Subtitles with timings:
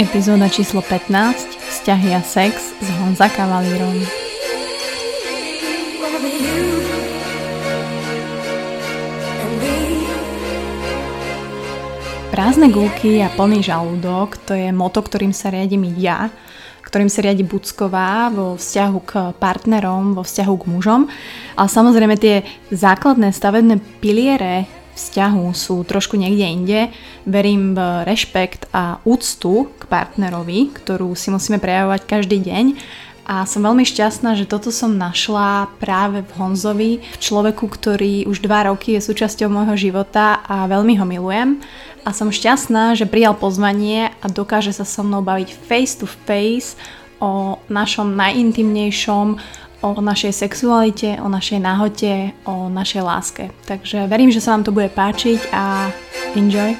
[0.00, 4.00] Epizóda číslo 15 Vzťahy a sex s Honza Kavalírom.
[12.32, 16.32] Prázdne gulky a plný žalúdok, to je moto, ktorým sa riadím ja,
[16.88, 21.02] ktorým sa riadi Bucková vo vzťahu k partnerom, vo vzťahu k mužom.
[21.60, 22.40] Ale samozrejme tie
[22.72, 26.80] základné stavebné piliere vzťahu sú trošku niekde inde.
[27.26, 32.64] Verím v rešpekt a úctu k partnerovi, ktorú si musíme prejavovať každý deň.
[33.24, 38.44] A som veľmi šťastná, že toto som našla práve v Honzovi, v človeku, ktorý už
[38.44, 41.56] dva roky je súčasťou môjho života a veľmi ho milujem.
[42.04, 46.76] A som šťastná, že prijal pozvanie a dokáže sa so mnou baviť face to face
[47.16, 49.40] o našom najintimnejšom,
[49.84, 53.44] o našej sexualite, o našej náhote, o našej láske.
[53.68, 55.92] Takže verím, že sa vám to bude páčiť a
[56.32, 56.72] enjoy.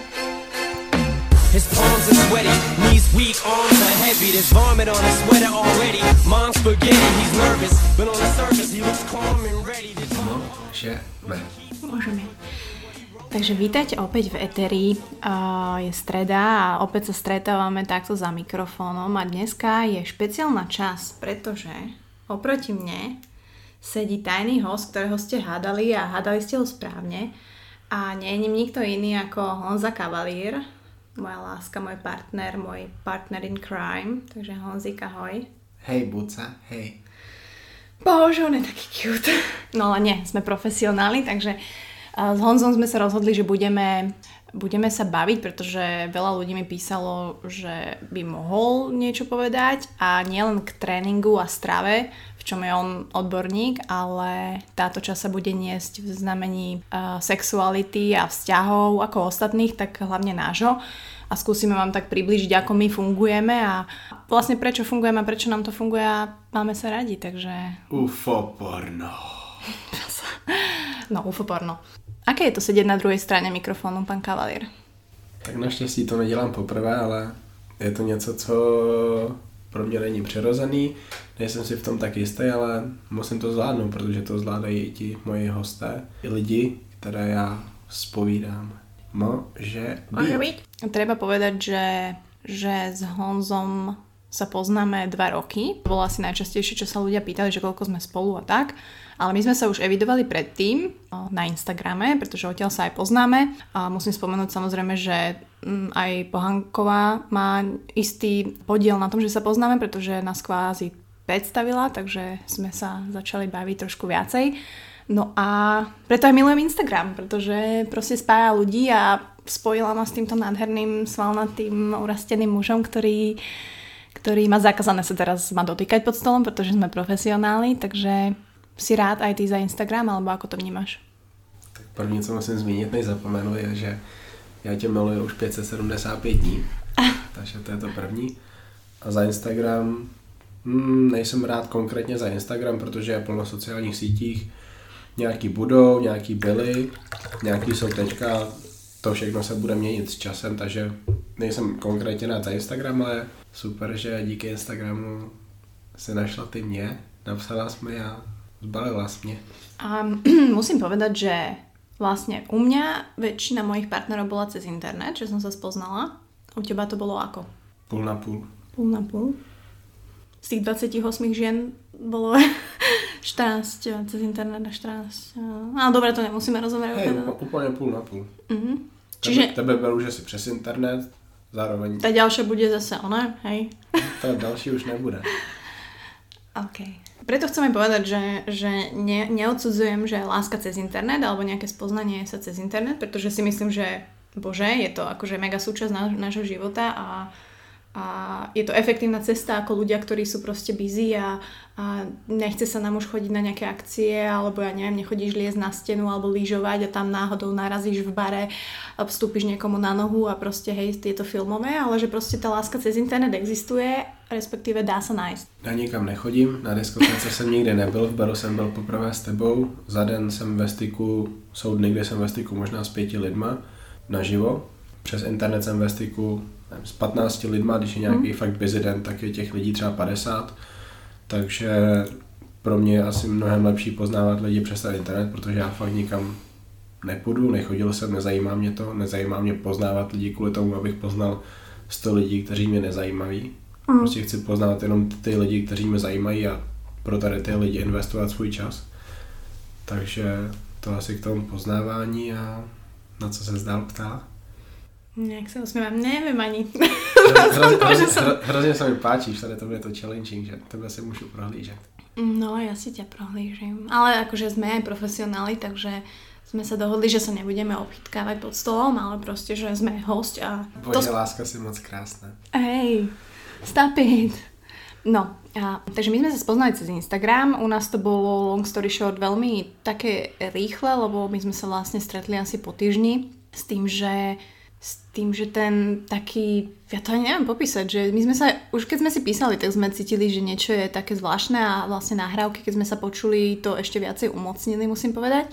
[1.53, 2.51] His palms are sweaty,
[2.83, 4.33] knees weak, arms are heavy.
[4.33, 6.03] There's vomit on his sweater already.
[6.27, 9.95] Mom's spaghetti, he's nervous, but on the surface he looks calm and ready.
[10.75, 11.39] Môžeme.
[11.85, 12.25] Môžeme.
[13.31, 14.87] Takže vítajte opäť v Eteri.
[15.23, 21.15] Uh, je streda a opäť sa stretávame takto za mikrofónom a dneska je špeciálna čas,
[21.19, 21.71] pretože
[22.35, 23.23] Oproti mne
[23.79, 27.31] sedí tajný host, ktorého ste hádali a hádali ste ho správne.
[27.95, 30.59] A nie je ním nikto iný ako Honza Kavalír,
[31.15, 34.27] moja láska, môj partner, môj partner in crime.
[34.35, 35.47] Takže Honzik, ahoj.
[35.87, 36.99] Hej, Buca, hej.
[38.03, 39.33] Bože, on je taký cute.
[39.79, 41.55] No ale nie, sme profesionáli, takže
[42.15, 44.17] s Honzom sme sa rozhodli, že budeme
[44.55, 50.63] budeme sa baviť, pretože veľa ľudí mi písalo, že by mohol niečo povedať a nielen
[50.63, 56.07] k tréningu a strave, v čom je on odborník, ale táto časť sa bude niesť
[56.07, 60.79] v znamení uh, sexuality a vzťahov ako ostatných, tak hlavne nášho
[61.29, 63.89] a skúsime vám tak približiť, ako my fungujeme a
[64.31, 67.91] vlastne prečo fungujeme a prečo nám to funguje a máme sa radi, takže...
[67.91, 69.11] UFO porno.
[71.15, 71.81] no, UFO porno.
[72.27, 74.63] Aké je to sedět na druhé straně mikrofonu, pan Kavalier?
[75.43, 77.35] Tak naštěstí to nedělám poprvé, ale
[77.81, 78.55] je to něco, co
[79.71, 80.97] pro mě není přirozený.
[81.39, 85.19] Nejsem si v tom tak jistý, ale musím to zvládnout, protože to zvládají i ti
[85.25, 88.79] moji hosté, i lidi, které já spovídám.
[89.13, 90.21] Může být.
[90.21, 90.57] Může být.
[90.91, 92.15] Treba povedať, že,
[92.45, 93.97] že s Honzom
[94.27, 95.79] sa poznáme dva roky.
[95.87, 98.75] To bolo asi najčastejšie, čo sa ľudia pýtali, že koľko sme spolu a tak.
[99.25, 100.93] Ale my sme sa už evidovali predtým
[101.33, 103.57] na Instagrame, pretože odtiaľ sa aj poznáme.
[103.73, 107.65] A musím spomenúť samozrejme, že mm, aj Pohanková má
[107.97, 110.93] istý podiel na tom, že sa poznáme, pretože nás kvázi
[111.25, 114.61] predstavila, takže sme sa začali baviť trošku viacej.
[115.09, 120.37] No a preto aj milujem Instagram, pretože proste spája ľudí a spojila ma s týmto
[120.37, 123.41] nádherným, svalnatým, urasteným mužom, ktorý
[124.15, 128.33] ktorý má zakázané sa teraz ma dotýkať pod stolom, pretože sme profesionáli, takže
[128.77, 131.01] si rád aj ty za Instagram, alebo ako to vnímáš?
[131.73, 134.01] Tak první, co musím zmínit, než zapomenu, je, že
[134.65, 136.65] já tě miluji už 575 dní,
[137.35, 138.37] takže to je to první.
[139.03, 140.09] A za Instagram,
[140.65, 144.51] hmm, nejsem rád konkrétně za Instagram, protože je plno sociálních sítích,
[145.17, 146.91] nějaký budou, nějaký byly,
[147.43, 148.49] nějaký jsou teďka,
[149.01, 150.93] to všechno se bude měnit s časem, takže
[151.39, 155.31] nejsem konkrétně rád za Instagram, ale super, že díky Instagramu
[155.97, 158.34] si našla ty mě, napsala mi a
[158.65, 159.39] zbalila jsi mě.
[159.79, 160.03] A
[160.55, 161.35] musím povedať, že
[161.99, 166.19] vlastne u mňa väčšina mojich partnerov bola cez internet, že som sa spoznala.
[166.59, 167.47] U teba to bolo ako?
[167.89, 168.47] Půl na půl.
[168.75, 169.35] Půl na půl.
[170.41, 172.35] Z tých 28 žien bolo
[173.21, 175.39] 14 cez internet a 14.
[175.75, 176.97] No dobre, to nemusíme rozoberať.
[176.97, 178.27] Hej, úplne půl na půl.
[178.49, 178.79] Uh-huh.
[179.21, 179.41] Čiže...
[179.41, 181.11] Tebe, tebe beru, že si přes internet,
[181.53, 182.01] zároveň...
[182.01, 183.71] Ta ďalšia bude zase ona, hej?
[184.23, 185.23] Ta další už nebude.
[186.65, 187.04] OK.
[187.25, 192.29] Preto chcem aj povedať, že, že ne, neodsudzujem, že láska cez internet alebo nejaké spoznanie
[192.29, 194.05] sa cez internet, pretože si myslím, že
[194.37, 197.07] bože, je to akože mega súčasť nášho života a
[197.95, 198.07] a
[198.59, 201.39] je to efektívna cesta ako ľudia, ktorí sú proste busy a,
[201.79, 205.71] a nechce sa nám už chodiť na nejaké akcie alebo ja neviem, nechodíš liesť na
[205.71, 208.45] stenu alebo lyžovať a tam náhodou narazíš v bare
[208.99, 212.51] a vstúpiš niekomu na nohu a proste hej, je to filmové, ale že proste tá
[212.51, 214.03] láska cez internet existuje,
[214.35, 215.47] respektíve dá sa nájsť.
[215.65, 219.71] Já nikam nechodím, na diskotéce jsem nikdy nebyl, v baru jsem byl poprvé s tebou,
[219.87, 223.59] za den jsem ve styku, jsou dny, kde jsem ve styku možná s pěti lidma
[224.09, 224.69] naživo,
[225.03, 228.37] přes internet jsem ve styku nevím, s 15 lidma, když je nějaký hmm.
[228.37, 230.55] fakt busy den, tak je těch lidí třeba 50.
[231.27, 231.71] Takže
[232.63, 236.37] pro mě je asi mnohem lepší poznávat lidi přes ten internet, protože já fakt nikam
[237.05, 241.41] nepůjdu, nechodil jsem, nezajímá mě to, nezajímá mě poznávat lidi kvůli tomu, abych poznal
[241.89, 243.51] 100 lidí, kteří mě nezajímají.
[243.89, 243.99] Mm.
[243.99, 246.61] Prostě chci poznat jenom ty lidi, kteří mě zajímají a
[247.03, 248.87] pro tady ty lidi investovat svůj čas.
[249.85, 250.25] Takže
[250.81, 252.65] to asi k tomu poznávání a
[253.21, 254.23] na co se zdál ptá.
[255.17, 256.67] Jak se usmívám, nevím ani.
[257.53, 258.05] Hrozně, Bože,
[258.43, 261.79] hrozně, hro- se mi páčíš, tady to bude to challenging, že tebe si můžu prohlížet.
[262.15, 263.91] No, ja si ťa prohlížim.
[263.91, 266.07] Ale akože sme aj profesionáli, takže
[266.45, 270.69] sme sa dohodli, že sa nebudeme obchytkávať pod stolom, ale proste, že sme host a...
[270.85, 272.37] Bože, láska si moc krásna.
[272.55, 273.11] Hej,
[273.67, 274.35] stop it.
[275.05, 278.89] No, a, takže my sme sa spoznali cez Instagram, u nás to bolo long story
[278.89, 283.85] short veľmi také rýchle, lebo my sme sa vlastne stretli asi po týždni s tým,
[283.85, 284.41] že
[284.85, 288.85] s tým, že ten taký, ja to ani neviem popísať, že my sme sa, už
[288.85, 292.61] keď sme si písali, tak sme cítili, že niečo je také zvláštne a vlastne nahrávky,
[292.61, 295.49] keď sme sa počuli, to ešte viacej umocnili, musím povedať.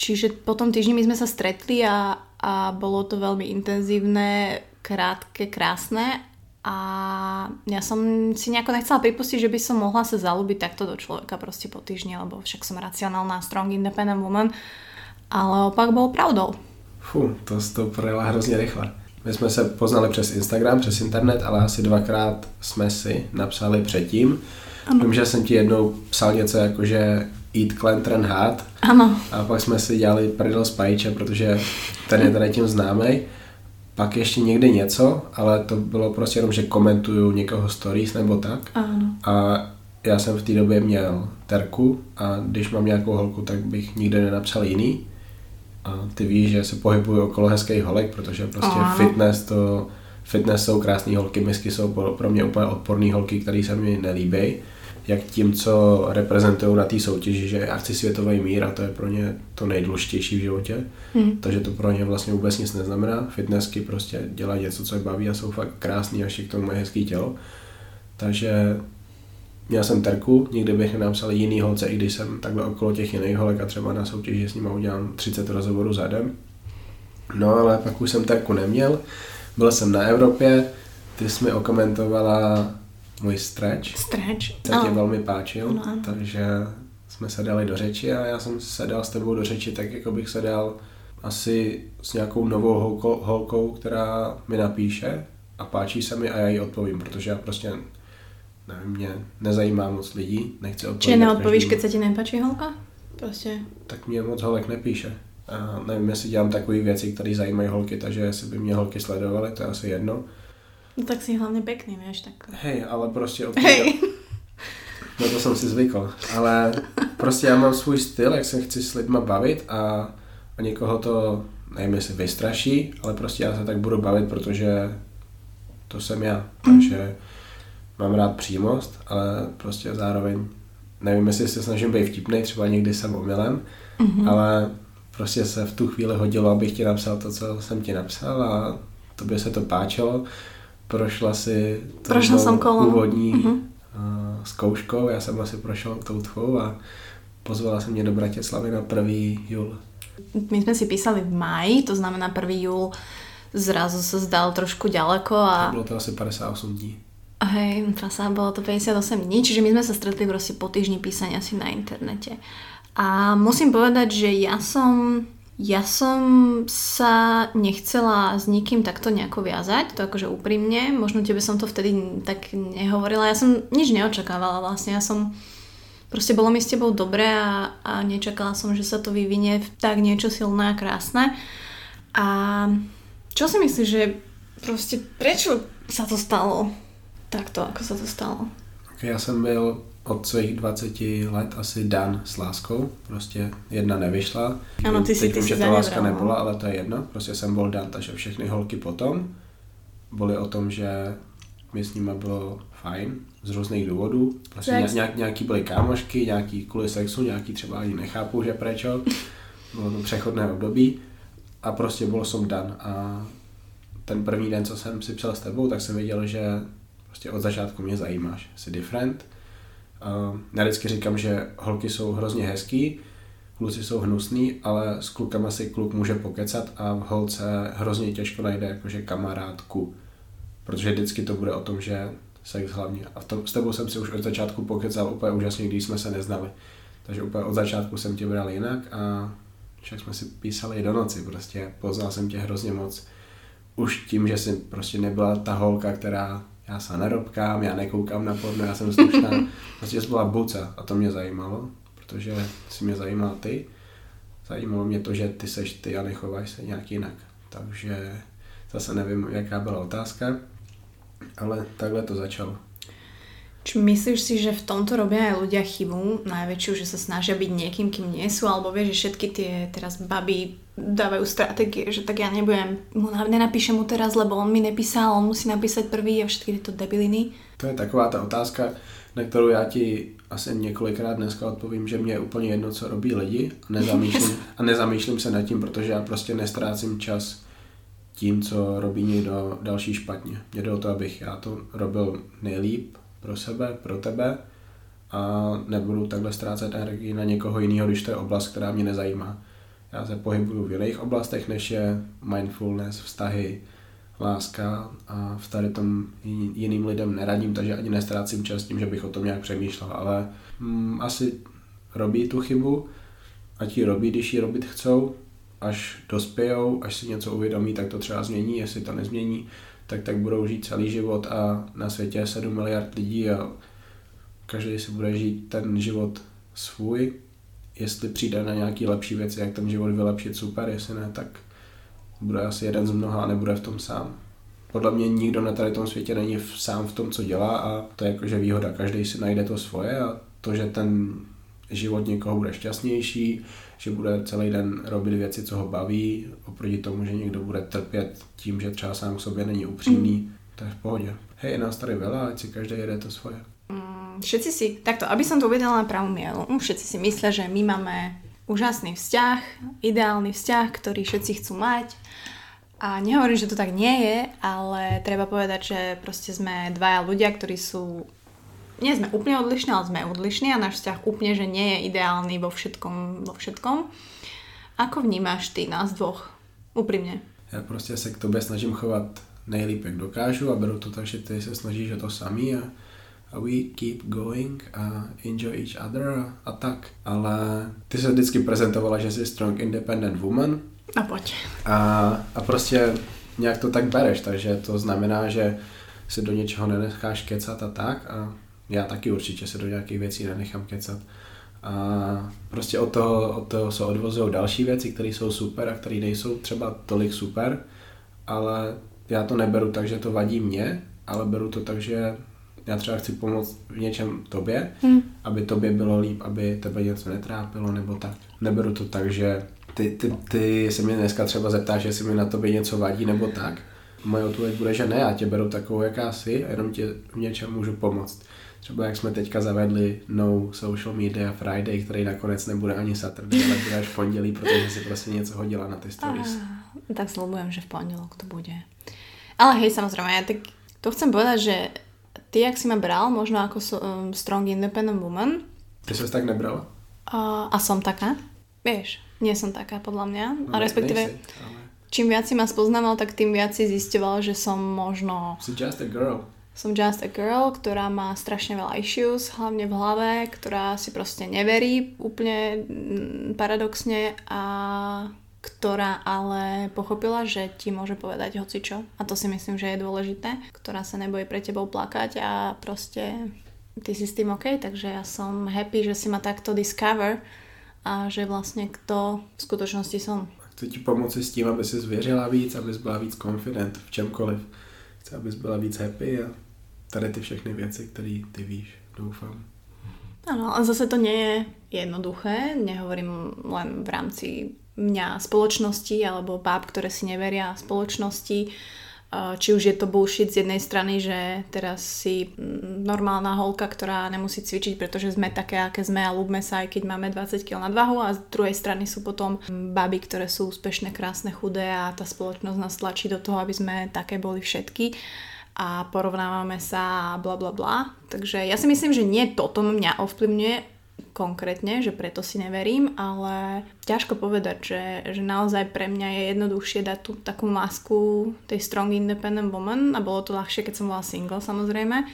[0.00, 5.52] Čiže po tom týždni my sme sa stretli a, a bolo to veľmi intenzívne, krátke,
[5.52, 6.24] krásne
[6.64, 6.76] a
[7.68, 8.00] ja som
[8.32, 11.84] si nejako nechcela pripustiť, že by som mohla sa zalúbiť takto do človeka proste po
[11.84, 14.48] týždni, lebo však som racionálna, strong, independent woman,
[15.28, 16.56] ale opak bol pravdou.
[17.00, 18.92] Fu, to to projela hrozně rychle.
[19.24, 24.40] My jsme se poznali přes Instagram, přes internet, ale asi dvakrát jsme si napsali předtím.
[24.86, 25.04] Ano.
[25.04, 28.64] Vím, že jsem ti jednou psal něco jako, že eat, clean, train, hard.
[28.82, 31.60] Áno, A pak jsme si dělali prdel s Pajičem, protože
[32.08, 33.20] ten je tady tím známý.
[33.94, 38.60] Pak ještě někde něco, ale to bylo prostě jenom, že komentuju někoho stories nebo tak.
[38.74, 39.06] áno.
[39.24, 39.66] A
[40.04, 44.20] já jsem v té době měl terku a když mám nějakou holku, tak bych nikdy
[44.20, 45.00] nenapsal jiný.
[45.84, 48.94] A ty víš, že se pohybuju okolo hezkých holek, protože prostě Ano.
[48.96, 49.86] fitness to
[50.24, 53.98] fitness jsou krásné holky, misky jsou pro pro mě úplně odporné holky, které se mi
[54.02, 54.54] nelíbí.
[55.08, 58.88] Jak tím, co reprezentují na té soutěži, že já chci světový mír a to je
[58.88, 60.76] pro ně to nejdůležitější v životě.
[61.14, 61.30] Hm.
[61.40, 63.26] Takže to pro ně vlastně vůbec nic neznamená.
[63.30, 66.66] Fitnessky prostě dělají něco, co je baví a jsou fakt krásný a ještě k tomu
[66.66, 67.34] mají hezký tělo.
[68.16, 68.76] Takže
[69.68, 73.36] měl jsem terku, nikdy bych nenapsal jiný holce, i když jsem takhle okolo těch jiných
[73.36, 76.32] holek a třeba na soutěži s nimi udělám 30 rozhovorů za den.
[77.34, 79.00] No ale pak už jsem terku neměl,
[79.56, 80.64] byl jsem na Evropě,
[81.18, 82.70] ty jsi mi okomentovala
[83.22, 84.46] můj stretch, Stretch.
[84.66, 86.02] se tě velmi páčil, Ano, ano.
[86.04, 86.46] takže
[87.08, 89.92] jsme se dali do řeči a já jsem se dal s tebou do řeči tak,
[89.92, 90.76] jako bych se dal
[91.22, 95.26] asi s nějakou novou holkou, holkou, která mi napíše
[95.58, 97.72] a páčí se mi a já jí odpovím, protože já prostě
[98.68, 99.08] nevím, mě
[99.40, 102.74] nezajímá moc lidí, nechci odpovědět Čiže neodpovíš, keď sa ti nepáči holka?
[103.16, 103.60] Proste.
[103.86, 105.12] Tak mě moc holek nepíše.
[105.48, 109.50] A nevím, jestli dělám takové věci, které zajímají holky, takže jestli by mě holky sledovaly,
[109.52, 110.24] to je asi jedno.
[110.96, 112.34] No tak si hlavne pekný, vieš, tak...
[112.62, 114.00] Hej, ale prostě Hej.
[115.20, 116.72] No to jsem si zvykl, ale
[117.16, 120.08] prostě já mám svůj styl, jak se chci s lidma bavit a,
[120.58, 121.44] a někoho to,
[121.76, 124.98] nevím jestli vystraší, ale prostě já se tak budu bavit, protože
[125.88, 127.16] to jsem já, takže
[127.98, 130.46] mám rád přímost, ale prostě zároveň
[131.00, 133.62] nevím, jestli se snažím být vtipný, třeba někdy jsem omylem,
[133.98, 134.28] Mhm.
[134.28, 134.70] ale
[135.16, 138.78] prostě se v tu chvíli hodilo, abych ti napsal to, co jsem ti napsal a
[139.16, 140.24] tobě se to páčilo.
[140.90, 142.88] Prošla si tou Prošla jsem kolem.
[142.88, 143.50] úvodní Mhm.
[143.50, 146.74] uh, zkouškou, já jsem asi prošel tou tvou a
[147.42, 149.40] pozvala jsem mě do Bratislavy na 1.
[149.48, 149.78] jul.
[150.50, 152.60] My sme si písali v máji, to znamená 1.
[152.60, 152.92] júl
[153.56, 156.98] zrazu sa zdal trošku ďaleko A a bylo to asi 58 dní.
[157.40, 158.94] hej, fasa, bolo to 58
[159.26, 162.36] dní, čiže my sme sa stretli proste po týždni písania si na internete.
[162.94, 165.24] A musím povedať, že ja som
[165.60, 166.20] ja som
[166.72, 171.92] sa nechcela s nikým takto nejako viazať, to akože úprimne, možno tebe som to vtedy
[172.24, 175.36] tak nehovorila, ja som nič neočakávala vlastne, ja som
[176.08, 179.68] proste bolo mi s tebou dobre a, a nečakala som, že sa to vyvinie v
[179.76, 181.36] tak niečo silné a krásne.
[182.16, 182.26] A
[183.36, 184.16] čo si myslíš, že
[184.64, 185.60] proste prečo
[185.92, 186.72] sa to stalo
[187.28, 188.48] takto, ako sa to stalo?
[189.02, 194.58] Já jsem byl od svých 20 let asi dan s láskou, prostě jedna nevyšla.
[194.84, 196.02] Ano, ty si- Teď ty už si zanevral, láska no.
[196.02, 199.28] nebyla, ale to je jedno, prostě jsem byl dan, takže všechny holky potom
[200.12, 201.16] byly o tom, že
[201.72, 204.34] mi s nima bylo fajn z různých důvodů.
[204.50, 204.94] Prostě Sex.
[204.94, 209.00] nějak, nějaký byly kámošky, nějaký kvůli sexu, nějaký třeba ani nechápu, že prečo.
[209.74, 210.98] Bylo to přechodné období
[211.62, 213.26] a prostě byl jsem dan a
[214.04, 216.40] ten první den, co jsem si psal s tebou, tak jsem viděl, že
[217.06, 219.24] prostě od začátku mě zajímáš, jsi different.
[220.06, 223.00] Uh, já vždycky říkám, že holky jsou hrozně hezký,
[223.58, 228.42] kluci jsou hnusný, ale s klukama si kluk může pokecat a v holce hrozně těžko
[228.42, 229.94] najde jakože kamarádku.
[230.64, 232.10] Protože vždycky to bude o tom, že
[232.44, 233.06] sex hlavně.
[233.14, 235.98] A v tom, s tebou jsem si už od začátku pokecal úplně úžasně, když jsme
[235.98, 236.50] se neznali.
[237.06, 239.32] Takže úplně od začátku jsem tě bral jinak a
[239.82, 243.06] však jsme si písali i do noci, prostě poznal jsem tě hrozně moc
[243.76, 248.34] už tím, že si prostě nebyla ta holka, která já se nerobkám, já nekoukám na
[248.34, 249.30] porno, já jsem slušná.
[249.78, 253.66] Prostě byla buca a to mě zajímalo, protože si mě zajímal ty.
[254.46, 257.14] Zajímalo mě to, že ty seš ty a nechováš se nějak jinak.
[257.48, 258.22] Takže
[258.70, 260.36] zase nevím, jaká byla otázka,
[261.38, 262.58] ale takhle to začalo.
[263.60, 267.50] Či myslíš si, že v tomto robia aj ľudia chybu najväčšiu, že sa snažia byť
[267.52, 272.24] niekým, kým nie sú, alebo vieš, že všetky tie teraz baby dávajú stratégie, že tak
[272.24, 276.26] ja nebudem, mu, nenapíšem mu teraz, lebo on mi nepísal, on musí napísať prvý a
[276.26, 277.36] všetky tyto debiliny.
[277.60, 278.72] To je taková ta otázka,
[279.16, 283.14] na kterou já ti asi několikrát dneska odpovím, že mě je úplně jedno, co robí
[283.14, 287.42] lidi a nezamýšlím, a nezamýšlím se nad tím, protože já prostě nestrácím čas
[288.14, 290.42] tím, co robí někdo další špatně.
[290.52, 294.38] Mě jde o to, abych já to robil nejlíp pro sebe, pro tebe
[295.10, 299.42] a nebudu takhle ztrácet energii na někoho jiného, když to je oblast, která mě nezajímá.
[299.92, 303.60] Já se pohybuju v jiných oblastech, než je mindfulness, vztahy,
[304.20, 306.06] láska a v tady tom
[306.54, 310.28] jiným lidem neradím, takže ani nestrácím čas tím, že bych o tom nějak přemýšlel, ale
[310.60, 311.32] mm, asi
[311.94, 312.88] robí tu chybu,
[313.58, 315.14] ať ji robí, když ji robit chcou,
[315.60, 319.46] až dospějou, až si něco uvědomí, tak to třeba změní, jestli to nezmění,
[319.90, 323.50] tak tak budou žít celý život a na světě je 7 miliard lidí a
[324.46, 326.22] každý si bude žít ten život
[326.54, 327.12] svůj.
[327.76, 331.26] Jestli přijde na nějaký lepší věci, jak ten život vylepšit, super, jestli ne, tak
[332.20, 334.14] bude asi jeden z mnoha a nebude v tom sám.
[334.72, 338.04] Podle mě nikdo na tady tom světě není sám v tom, co dělá a to
[338.04, 338.72] je jakože výhoda.
[338.72, 341.10] Každý si najde to svoje a to, že ten
[341.70, 343.44] život někoho bude šťastnější,
[343.78, 348.24] že bude celý den robit věci, co ho baví, oproti tomu, že někdo bude trpět
[348.36, 350.32] tím, že třeba sám k sobě není upřímný, mm.
[350.56, 351.14] to je v pohodě.
[351.36, 353.40] Hej, je nás tady veľa, ať si každý jede to svoje.
[353.72, 357.48] Mm, všetci si, takto, aby som to uvedela na pravú mieru, všetci si myslia, že
[357.48, 357.96] my máme
[358.44, 359.40] úžasný vzťah,
[359.80, 361.96] ideálny vzťah, ktorý všetci chcú mať.
[362.80, 367.32] A nehovorím, že to tak nie je, ale treba povedať, že proste sme dvaja ľudia,
[367.32, 368.04] ktorí sú
[368.80, 372.36] nie sme úplne odlišní, ale sme odlišní a náš vzťah úplne, že nie je ideálny
[372.40, 373.88] vo všetkom, vo všetkom.
[374.80, 376.32] Ako vnímáš ty nás dvoch?
[376.74, 377.20] Úprimne.
[377.52, 381.18] Já prostě se k tobě snažím chovat nejlíp, jak dokážu a beru to tak, že
[381.18, 382.62] ty se snažíš o to samý a,
[383.32, 386.88] a we keep going a enjoy each other a, a tak.
[387.04, 387.36] Ale
[387.88, 390.60] ty se vždycky prezentovala, že jsi strong independent woman.
[390.96, 391.34] A pojď.
[391.64, 391.76] A,
[392.34, 392.94] a prostě
[393.38, 395.58] nějak to tak bereš, takže to znamená, že
[396.08, 398.34] si do něčeho nenecháš kecat a tak a
[398.70, 400.98] já taky určitě se do nějakých věcí nenechám kecat.
[401.62, 405.96] A prostě od toho, od toho se odvozují další věci, které jsou super a které
[405.96, 407.58] nejsou třeba tolik super,
[408.26, 408.74] ale
[409.08, 412.16] já to neberu tak, že to vadí mě, ale beru to tak, že
[412.66, 415.02] já třeba chci pomoct v něčem tobě, hmm.
[415.24, 418.14] aby tobě bylo líp, aby tebe něco netrápilo nebo tak.
[418.40, 419.42] Neberu to tak, že
[419.74, 423.26] ty, ty, ty se mě dneska třeba zeptáš, jestli mi na tobě něco vadí nebo
[423.26, 423.60] tak.
[424.04, 427.16] Moje odpověď bude, že ne, já tě beru takovou, jaká jsi a jenom tě v
[427.16, 428.22] něčem můžu pomoct.
[428.60, 433.56] Třeba jak jsme teďka zavedli No Social Media Friday, který nakonec nebude ani Saturday, ale
[433.56, 436.36] bude až v pondělí, protože si prostě něco hodila na ty stories.
[436.36, 438.54] Ah, tak sľubujem, že v pondelok to bude.
[439.40, 440.44] Ale hej, samozrejme, ja tak
[440.84, 441.56] to chcem povedať, že
[442.28, 445.40] ty, jak si ma bral, možno ako so, um, strong independent woman.
[445.88, 446.68] Ty sa tak nebrala?
[447.08, 448.20] A, a som taká?
[448.60, 450.26] Vieš, nie som taká podľa mňa.
[450.44, 451.58] No, a respektíve, nejsi, ale...
[451.88, 455.40] čím viac si ma spoznával, tak tým viac si zisťoval, že som možno...
[455.40, 459.74] Si just a girl som just a girl, ktorá má strašne veľa issues, hlavne v
[459.74, 464.42] hlave, ktorá si proste neverí úplne mm, paradoxne a
[465.40, 468.84] ktorá ale pochopila, že ti môže povedať hocičo.
[469.00, 470.36] A to si myslím, že je dôležité.
[470.52, 473.32] Ktorá sa nebojí pre tebou plakať a proste
[473.80, 477.24] ty si s tým OK, takže ja som happy, že si ma takto discover
[477.88, 480.28] a že vlastne kto v skutočnosti som.
[480.52, 484.40] Chci ti pomoci s tím, aby si zvěřila víc, abys byla víc confident v čemkoliv.
[485.10, 486.30] Chci, abys byla víc happy a
[486.90, 489.44] tady ty všechny věci, které ty víš, doufám.
[490.30, 491.34] Áno, ale zase to nie je
[491.82, 494.28] jednoduché, nehovorím len v rámci
[494.78, 498.54] mňa spoločnosti alebo báb, ktoré si neveria spoločnosti,
[499.10, 504.06] či už je to bullshit z jednej strany, že teraz si mm, normálna holka, ktorá
[504.06, 507.66] nemusí cvičiť, pretože sme také, aké sme a ľúbme sa, aj keď máme 20 kg
[507.66, 512.06] nadvahu a z druhej strany sú potom baby, ktoré sú úspešné, krásne, chudé a tá
[512.06, 514.94] spoločnosť nás tlačí do toho, aby sme také boli všetky
[515.58, 517.90] a porovnávame sa a bla bla bla.
[518.14, 520.79] Takže ja si myslím, že nie toto mňa ovplyvňuje
[521.12, 524.82] konkrétne, že preto si neverím, ale ťažko povedať, že,
[525.16, 530.00] že naozaj pre mňa je jednoduchšie dať tú takú masku tej strong independent woman a
[530.00, 532.06] bolo to ľahšie, keď som bola single samozrejme.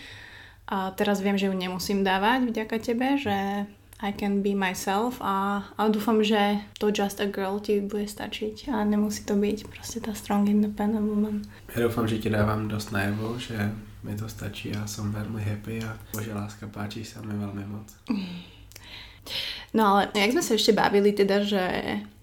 [0.66, 3.66] A teraz viem, že ju nemusím dávať vďaka tebe, že
[4.02, 8.68] I can be myself a, a dúfam, že to just a girl ti bude stačiť
[8.68, 11.42] a nemusí to byť prostě ta strong independent woman.
[11.74, 15.82] Já doufám, že ti dávám dost najevo, že mi to stačí a jsem velmi happy
[15.82, 17.96] a bože láska páči sa mi velmi moc.
[19.76, 21.62] No ale jak sme sa ešte bavili teda, že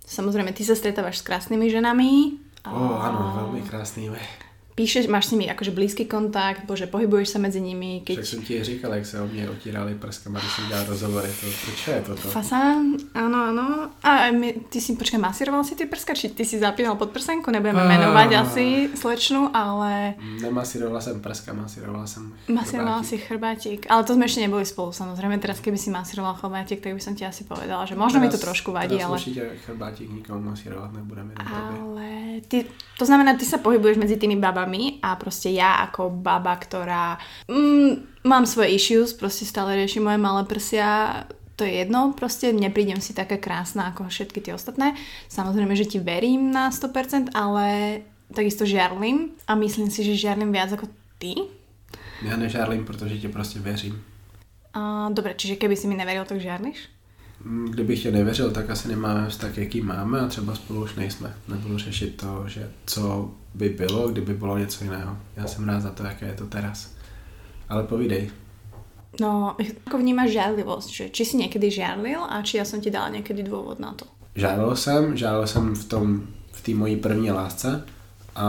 [0.08, 2.40] samozrejme ty sa stretávaš s krásnymi ženami.
[2.64, 7.40] Ó, oh, áno, veľmi krásnymi píšeš, máš s nimi akože blízky kontakt, bože, pohybuješ sa
[7.40, 8.02] medzi nimi.
[8.02, 8.16] Keď...
[8.18, 11.46] Však som ti říkal, jak sa o mne otírali prskama, když som dělal rozhovory, to,
[11.46, 12.26] to čo je toto?
[12.34, 13.66] Fasán, áno, áno.
[14.02, 17.54] A my, ty si, počkaj, masíroval si ty prska, či ty si zapínal pod prsenku,
[17.54, 17.90] nebudeme ah.
[17.90, 18.66] menovať asi
[18.98, 20.18] slečnu, ale...
[20.42, 25.38] Nemasíroval som prska, masíroval som Masíroval si chrbátik, ale to sme ešte neboli spolu, samozrejme.
[25.38, 28.34] Teraz keby si masíroval chrbátik, tak by som ti asi povedala, že možno teraz, mi
[28.34, 29.22] to trošku vadí, ale...
[29.22, 31.32] určite chrbátik nikomu masírovať nebudeme.
[31.38, 32.66] Ale ty,
[32.98, 37.20] to znamená, ty sa pohybuješ medzi tými babami babami a proste ja ako baba, ktorá
[37.52, 41.24] mm, mám svoje issues, proste stále riešim moje malé prsia,
[41.60, 44.96] to je jedno, proste neprídem si taká krásna ako všetky tie ostatné.
[45.28, 48.02] Samozrejme, že ti verím na 100%, ale
[48.32, 50.88] takisto žiarlim a myslím si, že žiarlim viac ako
[51.20, 51.36] ty.
[52.24, 54.04] Ja nežárlim, protože ti prostě věřím.
[54.76, 56.90] Uh, dobre, čiže keby si mi neveril, tak žiarliš?
[57.44, 61.36] Mm, kdybych tě nevěřil, tak asi nemáme vztah, jaký máme a třeba spolu už nejsme.
[61.48, 65.18] Nebudu řešit to, že co by bylo, kdyby bylo něco jiného.
[65.36, 66.92] Já jsem rád za to, jaké je to teraz.
[67.70, 68.32] Ale povídej.
[69.22, 70.90] No, ako vnímáš žiarlivosť?
[70.90, 74.10] Že či si niekedy žiarlil a či ja som ti dala niekedy dôvod na to?
[74.34, 76.06] Žádal jsem, žádal jsem v tom,
[76.52, 77.86] v té mojí první lásce
[78.36, 78.48] a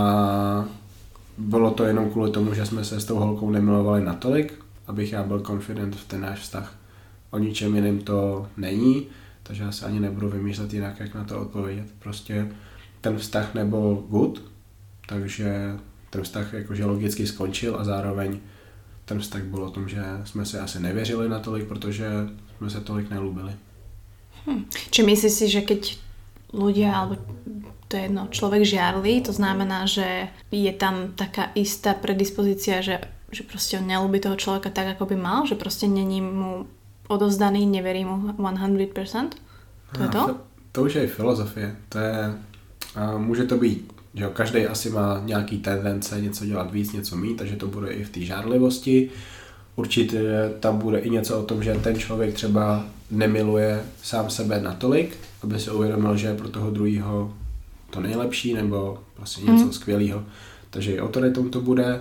[1.39, 4.55] bylo to jenom kvůli tomu, že jsme se s tou holkou nemilovali natolik,
[4.87, 6.84] abych já byl confident v ten náš vztah
[7.35, 9.07] o ničem jiném to není,
[9.43, 11.87] takže já se ani nebudu vymýšlet jinak, jak na to odpovědět.
[11.99, 12.49] Prostě
[13.01, 14.43] ten vztah nebyl good,
[15.09, 15.77] takže
[16.11, 18.39] ten vztah jakože logicky skončil a zároveň
[19.05, 22.07] ten vztah byl o tom, že jsme se asi nevěřili natolik, protože
[22.57, 23.53] jsme se tolik nelúbili.
[24.47, 24.65] Hm.
[24.91, 25.97] Či myslíš si, že keď
[26.53, 27.19] ľudia, alebo
[27.89, 33.01] to je jedno, človek žiarli, to znamená, že je tam taká istá predispozícia, že,
[33.33, 36.67] že prostě on nelúbi toho človeka tak, ako by mal, že prostě není mu
[37.09, 39.29] odozdaný, neverím mu 100%?
[39.97, 40.37] To je to?
[40.73, 41.77] To už je filozofie.
[41.89, 42.35] To je,
[42.97, 47.37] a může to být, že každý asi má nějaký tendence něco dělat víc, něco mít,
[47.37, 49.11] takže to bude i v té žárlivosti.
[49.77, 55.17] Určitě tam bude i něco o tom, že ten člověk třeba nemiluje sám sebe natolik,
[55.43, 57.35] aby si uvědomil, že je pro toho druhého
[57.91, 59.73] to nejlepší nebo prostě něco mm.
[59.73, 60.25] skvělého.
[60.71, 62.01] Takže i o to tom to bude.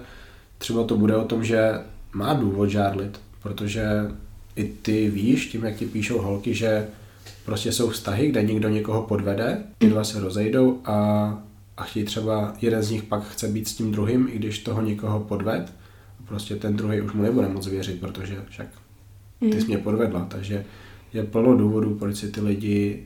[0.57, 1.79] Třeba to bude o tom, že
[2.13, 4.11] má důvod žárlit, protože
[4.55, 6.87] i ty víš, tím jak ti píšou holky, že
[7.45, 10.97] prostě jsou vztahy, kde někdo někoho podvede, ty dva se rozejdou a,
[11.77, 14.81] a chtějí třeba, jeden z nich pak chce být s tím druhým, i když toho
[14.81, 15.73] někoho podved,
[16.27, 18.67] prostě ten druhý už mu nebude moc věřit, protože však
[19.39, 19.67] ty jsi mm.
[19.67, 20.65] mě podvedla, takže
[21.13, 23.03] je plno důvodů, proč si ty lidi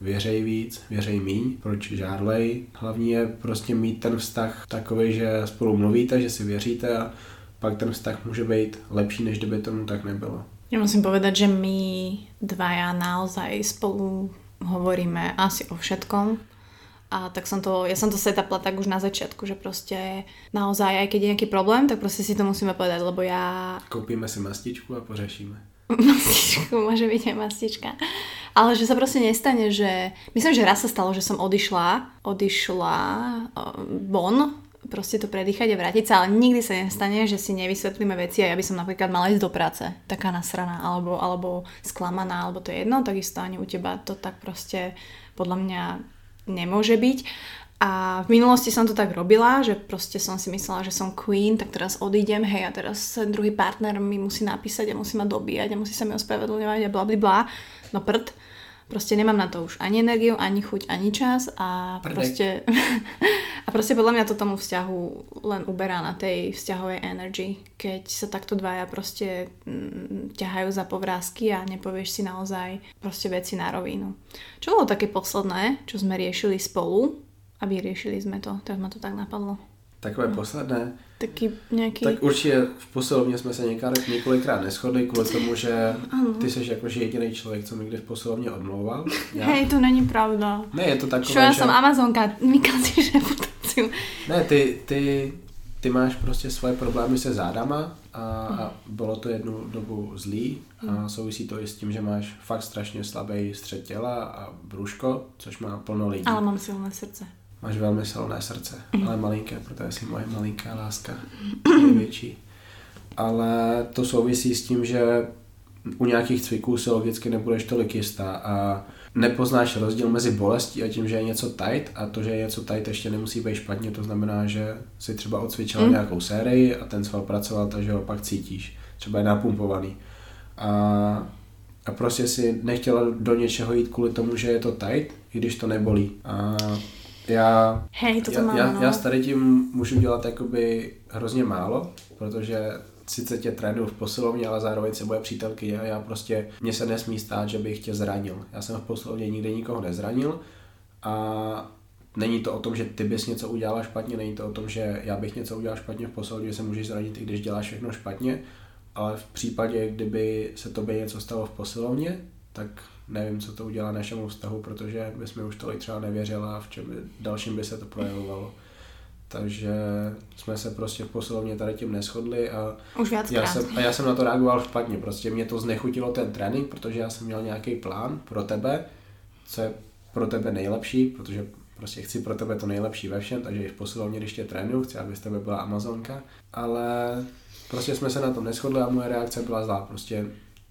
[0.00, 2.62] věřej víc, věřej míň, proč žádlej.
[2.72, 7.10] Hlavní je prostě mít ten vztah takový, že spolu mluvíte, že si věříte a
[7.58, 10.44] pak ten vztah může být lepší, než kdyby tomu tak nebylo.
[10.66, 11.78] Ja musím povedať, že my
[12.42, 16.42] dvaja naozaj spolu hovoríme asi o všetkom.
[17.06, 21.06] A tak som to, ja som to setapla tak už na začiatku, že proste naozaj,
[21.06, 23.78] aj keď je nejaký problém, tak proste si to musíme povedať, lebo ja...
[23.86, 25.76] Koupíme si mastičku a pořešíme.
[25.94, 27.94] Mastičku, môže byť aj mastička.
[28.58, 30.10] Ale že sa proste nestane, že...
[30.34, 32.96] Myslím, že raz sa stalo, že som odišla, odišla
[34.10, 38.42] von proste to predýchať a vrátiť sa, ale nikdy sa nestane, že si nevysvetlíme veci
[38.42, 42.64] a ja by som napríklad mala ísť do práce, taká nasraná, alebo, alebo sklamaná, alebo
[42.64, 44.96] to je jedno, takisto ani u teba to tak proste
[45.36, 45.82] podľa mňa
[46.48, 47.18] nemôže byť.
[47.76, 51.60] A v minulosti som to tak robila, že proste som si myslela, že som queen,
[51.60, 55.76] tak teraz odídem, hej, a teraz druhý partner mi musí napísať a musí ma dobíjať
[55.76, 57.38] a musí sa mi ospravedlňovať a bla bla bla.
[57.92, 58.32] No prd.
[58.86, 62.62] Proste nemám na to už ani energiu, ani chuť, ani čas a proste
[63.66, 65.00] a proste podľa mňa to tomu vzťahu
[65.42, 71.50] len uberá na tej vzťahovej energy, keď sa takto dvaja proste mm, ťahajú za povrázky
[71.50, 74.14] a nepovieš si naozaj proste veci na rovinu.
[74.62, 77.18] Čo bolo také posledné, čo sme riešili spolu
[77.58, 79.58] a vyriešili sme to, tak ma to tak napadlo.
[79.98, 81.05] Takové posledné?
[81.18, 82.04] Taky nějaký...
[82.04, 83.62] Tak určitě v posilovně jsme se
[84.08, 85.96] několikrát neschodli kvůli tomu, že
[86.40, 89.04] ty jsi jakože jediný člověk, co mi kdy v posilovně odmlouval.
[89.38, 90.64] Hej, to není pravda.
[90.72, 91.58] Ne, je to takové, Čo, já že...
[91.58, 93.90] jsem Amazonka, mi kazíš reputaci.
[94.28, 95.32] Ne, ty, ty,
[95.80, 100.92] ty máš prostě svoje problémy se zádama a, a bylo to jednu dobu zlý a
[100.92, 101.08] hmm.
[101.08, 105.58] souvisí to i s tím, že máš fakt strašně slabý střed těla a brůško, což
[105.58, 106.24] má plno lidí.
[106.26, 107.24] Ale mám silné srdce.
[107.62, 109.08] Máš velmi silné srdce, mm.
[109.08, 111.12] ale malinké, protože jsi moje malinká láska,
[111.82, 112.38] největší.
[113.16, 115.26] Ale to souvisí s tím, že
[115.98, 121.08] u nějakých cviků si logicky nebudeš tolik jistá a nepoznáš rozdíl mezi bolestí a tím,
[121.08, 124.02] že je něco tight a to, že je něco tight ještě nemusí být špatně, to
[124.02, 125.90] znamená, že si třeba odcvičila mm.
[125.90, 128.76] nějakou sérii a ten sval pracoval, takže ho pak cítíš.
[128.98, 129.96] Třeba je napumpovaný.
[130.56, 130.70] A,
[131.86, 135.56] a prostě si nechtěla do něčeho jít kvůli tomu, že je to tight, i když
[135.56, 136.12] to nebolí.
[136.24, 136.56] A
[137.28, 138.82] já, Hej, to já, mám, já, no.
[138.82, 142.70] já s tady tím můžu dělat jakoby hrozně málo, protože
[143.06, 146.86] sice tě trénuju v posilovně, ale zároveň se moje přítelky a já prostě, mně se
[146.86, 148.46] nesmí stát, že bych tě zranil.
[148.52, 150.40] Já jsem v posilovně nikdy nikoho nezranil
[151.02, 151.76] a
[152.16, 155.00] není to o tom, že ty bys něco udělala špatně, není to o tom, že
[155.04, 157.92] já bych něco udělal špatně v posilovně, že se můžeš zranit, i když děláš všechno
[157.92, 158.42] špatně,
[158.94, 162.20] ale v případě, kdyby se tobě něco stalo v posilovně,
[162.52, 162.68] tak
[163.08, 166.84] nevím, co to udělá našemu vztahu, protože bychom už tolik třeba nevěřila v čem
[167.20, 168.54] dalším by se to projevovalo.
[169.28, 169.74] Takže
[170.36, 174.06] jsme se prostě v posilovně tady tím neschodli a Už já jsem, a já jsem
[174.06, 177.74] na to reagoval špatně, prostě mě to znechutilo ten trénink, protože já jsem měl nějaký
[177.74, 178.84] plán pro tebe,
[179.46, 179.72] co je
[180.12, 183.72] pro tebe nejlepší, protože prostě chci pro tebe to nejlepší ve všem, takže i v
[183.72, 186.84] posilovně, když tě trénuju, chci, aby z tebe byla Amazonka, ale
[187.70, 190.26] prostě jsme se na tom neschodli a moje reakce byla zlá, prostě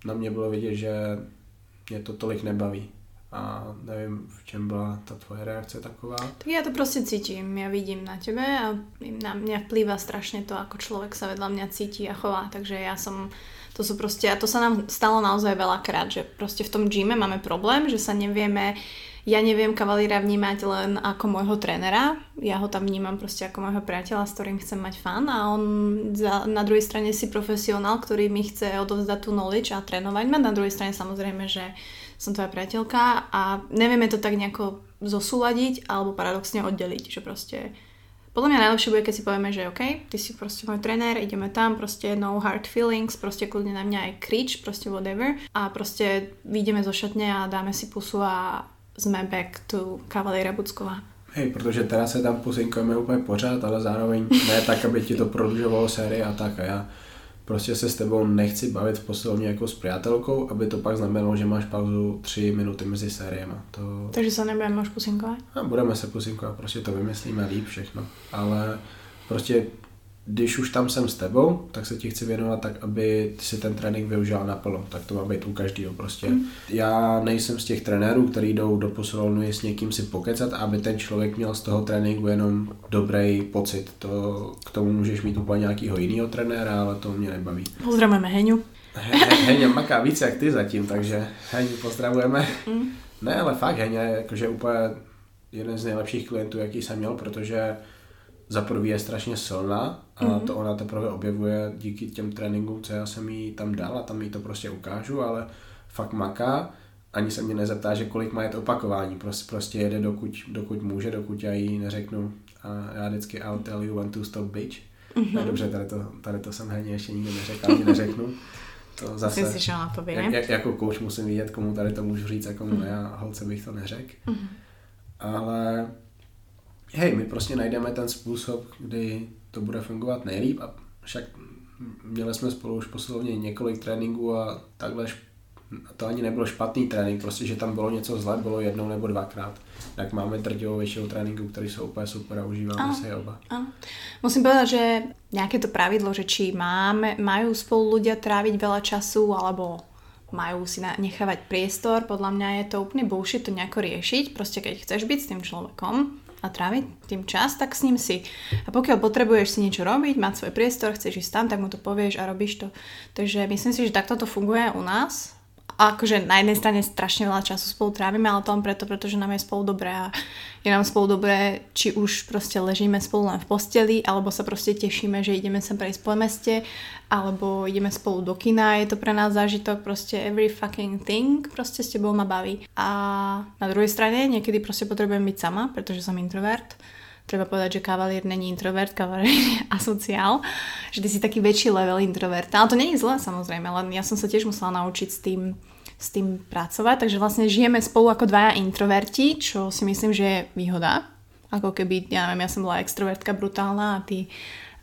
[0.05, 1.17] na mě bylo vidět, že
[1.89, 2.89] mě to tolik nebaví
[3.35, 6.15] a nevím, v čem byla ta tvoje reakce taková.
[6.15, 8.71] Tak ja to proste cítim, ja vidím na tebe a
[9.03, 12.95] na mňa vplýva strašne to, ako človek sa vedľa mňa cíti a chová, takže ja
[12.95, 13.27] som,
[13.75, 17.19] to sú proste, a to sa nám stalo naozaj veľakrát, že proste v tom gyme
[17.19, 18.79] máme problém, že sa nevieme,
[19.25, 23.81] ja neviem kavalíra vnímať len ako môjho trénera, ja ho tam vnímam proste ako môjho
[23.81, 25.63] priateľa, s ktorým chcem mať fan a on
[26.13, 30.37] za, na druhej strane si profesionál, ktorý mi chce odovzdať tú knowledge a trénovať ma,
[30.37, 31.73] na druhej strane samozrejme, že
[32.21, 37.57] som tvoja priateľka a nevieme to tak nejako zosúľadiť alebo paradoxne oddeliť, že proste
[38.35, 41.47] podľa mňa najlepšie bude, keď si povieme, že OK, ty si proste môj tréner, ideme
[41.47, 46.35] tam, proste no hard feelings, proste kľudne na mňa aj krič, proste whatever a proste
[46.43, 51.01] vyjdeme zo šatne a dáme si pusu a sme back to Cavaliera Buckova.
[51.35, 55.25] Hej, protože teda se tam pusinkujeme úplně pořád, ale zároveň ne tak, aby ti to
[55.25, 56.59] prodlužovalo série a tak.
[56.59, 56.87] A já
[57.45, 61.35] prostě se s tebou nechci bavit v posilovně jako s přátelkou, aby to pak znamenalo,
[61.35, 63.61] že máš pauzu 3 minuty mezi sériema.
[63.71, 64.09] To...
[64.11, 65.39] Takže sa nebudeme už pusinkovať?
[65.53, 68.07] A budeme se pusinkovat, prostě to vymyslíme líp všechno.
[68.31, 68.79] Ale
[69.27, 69.65] prostě
[70.27, 73.57] když už tam jsem s tebou, tak se ti chci věnovat tak, aby ty si
[73.57, 74.85] ten trénink využil naplno.
[74.89, 76.29] Tak to má být u každého prostě.
[76.29, 76.45] Mm.
[76.69, 80.99] Já nejsem z těch trenérů, kteří jdou do posilovny s někým si pokecat, aby ten
[80.99, 83.91] člověk měl z toho tréninku jenom dobrý pocit.
[83.99, 87.63] To, k tomu můžeš mít úplně nějakého jiného trenéra, ale to mě nebaví.
[87.83, 88.63] Pozdravujeme Heňu.
[88.93, 92.47] He- Heňa maká víc jak ty zatím, takže Heňu pozdravujeme.
[92.67, 92.89] Mm.
[93.21, 94.73] Ne, ale fakt Heňa je jakože úplně
[95.51, 97.75] jeden z nejlepších klientů, jaký jsem měl, protože
[98.49, 100.39] za prvý je strašně silná a mm-hmm.
[100.39, 104.21] to ona teprve objevuje díky těm tréninkům, co já jsem jí tam dal a tam
[104.21, 105.47] jí to prostě ukážu, ale
[105.87, 106.69] fakt maká.
[107.13, 111.11] Ani se mě nezeptá, že kolik má jet opakování, prostě, prostě jede dokud, dokud může,
[111.11, 114.77] dokud já jí neřeknu a já vždycky I'll tell you when to stop bitch.
[115.15, 115.33] Mm-hmm.
[115.33, 118.29] No, dobře, tady to, tady to jsem herně ještě nikdy neřekl, ani neřeknu.
[118.99, 121.73] To zase, Myslím si, že ona to ví, jak, jak, jako coach musím vidět, komu
[121.73, 124.13] tady to můžu říct a komu ne, a holce bych to neřekl.
[124.25, 124.47] Mhm.
[125.19, 125.87] Ale
[126.95, 131.23] hej, my prostě najdeme ten způsob, kdy to bude fungovat nejlíp a však
[132.03, 135.07] měli jsme spolu už posilovně několik tréninků a takhle
[135.97, 139.59] to ani nebyl špatný trénink, prostě, že tam bylo něco zle, bylo jednou nebo dvakrát.
[139.95, 142.93] Tak máme drtivou většinu tréninků, které jsou úplně super a užíváme Áno.
[142.93, 143.39] si je oba.
[143.49, 143.67] Áno.
[144.23, 144.83] Musím povedať, že
[145.33, 149.81] nejaké to pravidlo, že či máme, majú spolu ľudia tráviť veľa času, alebo
[150.31, 154.33] majú si na, nechávať priestor, podľa mňa je to úplný bullshit to nejako riešiť.
[154.37, 158.23] Proste keď chceš byť s tým človekom a tráviť tým čas, tak s ním si.
[158.63, 161.81] A pokiaľ potrebuješ si niečo robiť, mať svoj priestor, chceš ísť tam, tak mu to
[161.81, 162.67] povieš a robíš to.
[163.17, 165.34] Takže myslím si, že takto to funguje u nás.
[165.75, 169.35] Akože na jednej strane strašne veľa času spolu trávime, ale to len preto, pretože nám
[169.35, 170.07] je spolu dobré a
[170.63, 174.71] je nám spolu dobré, či už proste ležíme spolu len v posteli, alebo sa proste
[174.71, 176.63] tešíme, že ideme sa prejsť po meste,
[177.11, 181.83] alebo ideme spolu do kina, je to pre nás zážitok, proste every fucking thing proste
[181.83, 182.63] s tebou ma baví.
[182.79, 182.87] A
[183.59, 186.79] na druhej strane niekedy proste potrebujem byť sama, pretože som introvert.
[187.25, 190.45] Treba povedať, že kavalier není introvert, kavalier je asociál,
[190.93, 192.61] že ty si taký väčší level introverta.
[192.61, 195.57] Ale to je zlé samozrejme, len ja som sa tiež musela naučiť s tým,
[195.97, 200.39] s tým pracovať, takže vlastne žijeme spolu ako dvaja introverti, čo si myslím, že je
[200.53, 201.09] výhoda.
[201.49, 204.29] Ako keby, ja neviem, ja som bola extrovertka brutálna a ty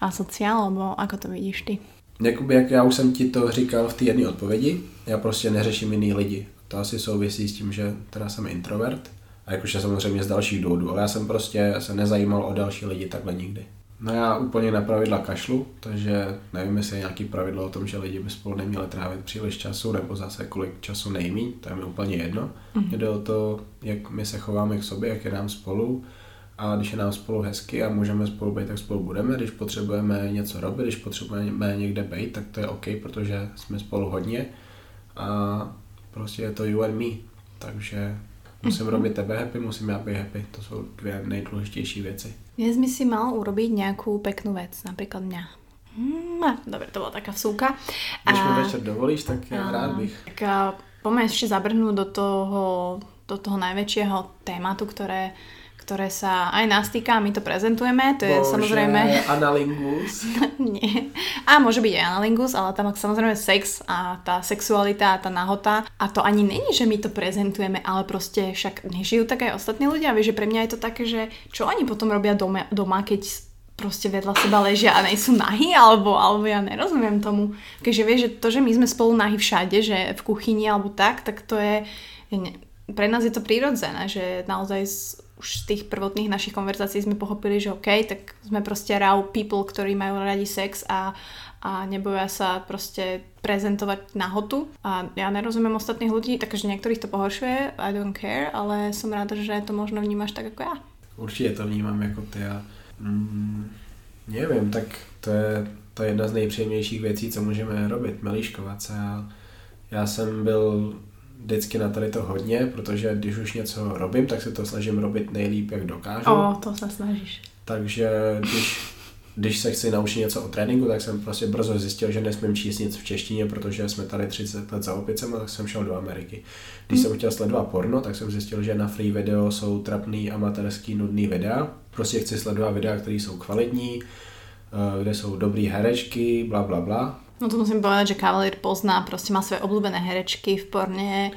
[0.03, 1.75] asociál, alebo ako to vidíš ty?
[2.23, 5.93] Jakoby, jak já už jsem ti to říkal v té jedné odpovědi, já prostě neřeším
[5.93, 6.47] jiný lidi.
[6.69, 9.11] To asi souvisí s tím, že teda jsem introvert,
[9.47, 13.07] a jakože samozřejmě z dalších důvodů, ale já jsem prostě se nezajímal o další lidi
[13.07, 13.67] takhle nikdy.
[14.01, 17.99] No já úplně na pravidla kašlu, takže nevím, jestli je nějaký pravidlo o tom, že
[17.99, 21.85] lidi by spolu neměli trávit příliš času, nebo zase kolik času nejmí, to je mi
[21.85, 22.51] úplně jedno.
[22.75, 22.97] Mm-hmm.
[22.97, 26.05] Jde o to, jak my se chováme k sobě, jak je nám spolu
[26.59, 29.37] a když je nám spolu hezky a můžeme spolu být, tak spolu budeme.
[29.37, 34.11] Když potřebujeme něco robit, když potřebujeme někde být, tak to je OK, protože jsme spolu
[34.11, 34.47] hodně
[35.17, 35.77] a
[36.11, 37.17] prostě je to you and me.
[37.59, 38.19] Takže
[38.62, 38.90] musím mm-hmm.
[38.90, 40.46] robit tebe happy, musím já být happy.
[40.51, 42.35] To jsou dvě nejdůležitější věci.
[42.53, 45.42] Dnes by si mal urobiť nejakú peknú vec, napríklad mňa.
[45.96, 47.72] Hmm, dobre, to bola taká vsúka.
[48.29, 48.44] Když a...
[48.44, 50.12] mi večer dovolíš, tak ja rád bych.
[50.37, 52.62] Tak poďme ešte zabrhnúť do toho,
[53.25, 55.33] do toho najväčšieho tématu, ktoré
[55.83, 59.27] ktoré sa aj nás týka, my to prezentujeme, to je Bože, samozrejme...
[59.27, 60.23] analingus.
[60.62, 61.11] Nie.
[61.42, 65.83] A môže byť aj analingus, ale tam samozrejme sex a tá sexualita a tá nahota.
[65.99, 69.90] A to ani není, že my to prezentujeme, ale proste však nežijú tak aj ostatní
[69.90, 70.14] ľudia.
[70.14, 73.27] Vieš, že pre mňa je to také, že čo oni potom robia doma, doma keď
[73.75, 77.59] proste vedľa seba ležia a nejsú nahy, alebo, alebo ja nerozumiem tomu.
[77.83, 81.27] Keďže vieš, že to, že my sme spolu nahy všade, že v kuchyni alebo tak,
[81.27, 81.83] tak to je...
[82.33, 84.85] Ne, pre nás je to prirodzené, že naozaj
[85.43, 89.67] už z tých prvotných našich konverzácií sme pochopili, že OK, tak sme proste raw people,
[89.67, 91.19] ktorí majú radi sex a,
[91.59, 94.71] a neboja sa proste prezentovať nahotu.
[94.87, 99.35] A ja nerozumiem ostatných ľudí, takže niektorých to pohoršuje, I don't care, ale som rada,
[99.35, 100.77] že to možno vnímaš tak ako ja.
[101.17, 102.63] Určitě to vnímám jako ty a
[103.01, 103.71] mm,
[104.29, 104.85] nevím, tak
[105.21, 108.93] to je, to je jedna z nejpříjemnějších věcí, co můžeme robit, melíškovat se.
[109.91, 110.95] Já jsem byl
[111.45, 115.33] vždycky na tady to hodně, protože když už něco robím, tak se to snažím robit
[115.33, 116.31] nejlíp, jak dokážu.
[116.31, 117.43] O, to se snažíš.
[117.65, 118.79] Takže když,
[119.37, 122.79] když se chci naučit něco o tréninku, tak jsem prostě brzo zjistil, že nesmím číst
[122.79, 126.43] nic v češtině, protože jsme tady 30 let za opicema, tak jsem šel do Ameriky.
[126.87, 127.09] Když hmm.
[127.09, 131.27] jsem chtěl sledovat porno, tak jsem zjistil, že na free video jsou trapný, amatérský, nudný
[131.27, 131.69] videa.
[131.91, 137.21] Prostě chci sledovat videa, které jsou kvalitní, eh, kde jsou dobré herečky, bla bla bla.
[137.40, 141.33] No to musím povedať, že Cavalier pozná, proste má svoje obľúbené herečky v porne,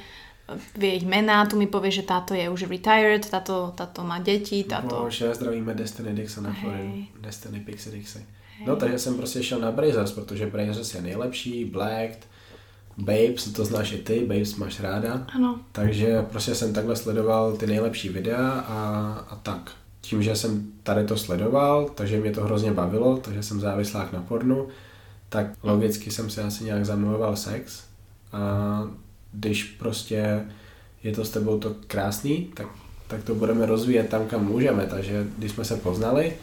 [0.78, 4.62] vie ich mená, tu mi povie, že táto je už retired, táto, táto má deti,
[4.64, 5.10] táto...
[5.10, 7.10] Bože, zdravíme Destiny Dixon na hey.
[7.22, 8.26] Destiny Pixie Dixie.
[8.58, 8.68] Hey.
[8.68, 12.12] No takže jsem prostě šel na Brazers, protože Brazers je nejlepší, Black,
[12.98, 15.26] Babes, to znáš i ty, Babes máš ráda.
[15.36, 15.60] Ano.
[15.72, 18.80] Takže prostě jsem takhle sledoval ty nejlepší videa a,
[19.30, 19.72] a tak.
[20.02, 24.22] Tím, že jsem tady to sledoval, takže mě to hrozně bavilo, takže jsem závislák na
[24.22, 24.68] pornu,
[25.36, 27.84] tak logicky jsem si asi nějak zamluvoval sex
[28.32, 28.84] a
[29.32, 30.46] když prostě
[31.04, 32.68] je to s tebou to krásný, tak,
[33.08, 34.86] tak to budeme rozvíjet tam, kam můžeme.
[34.86, 36.34] Takže když jsme se poznali,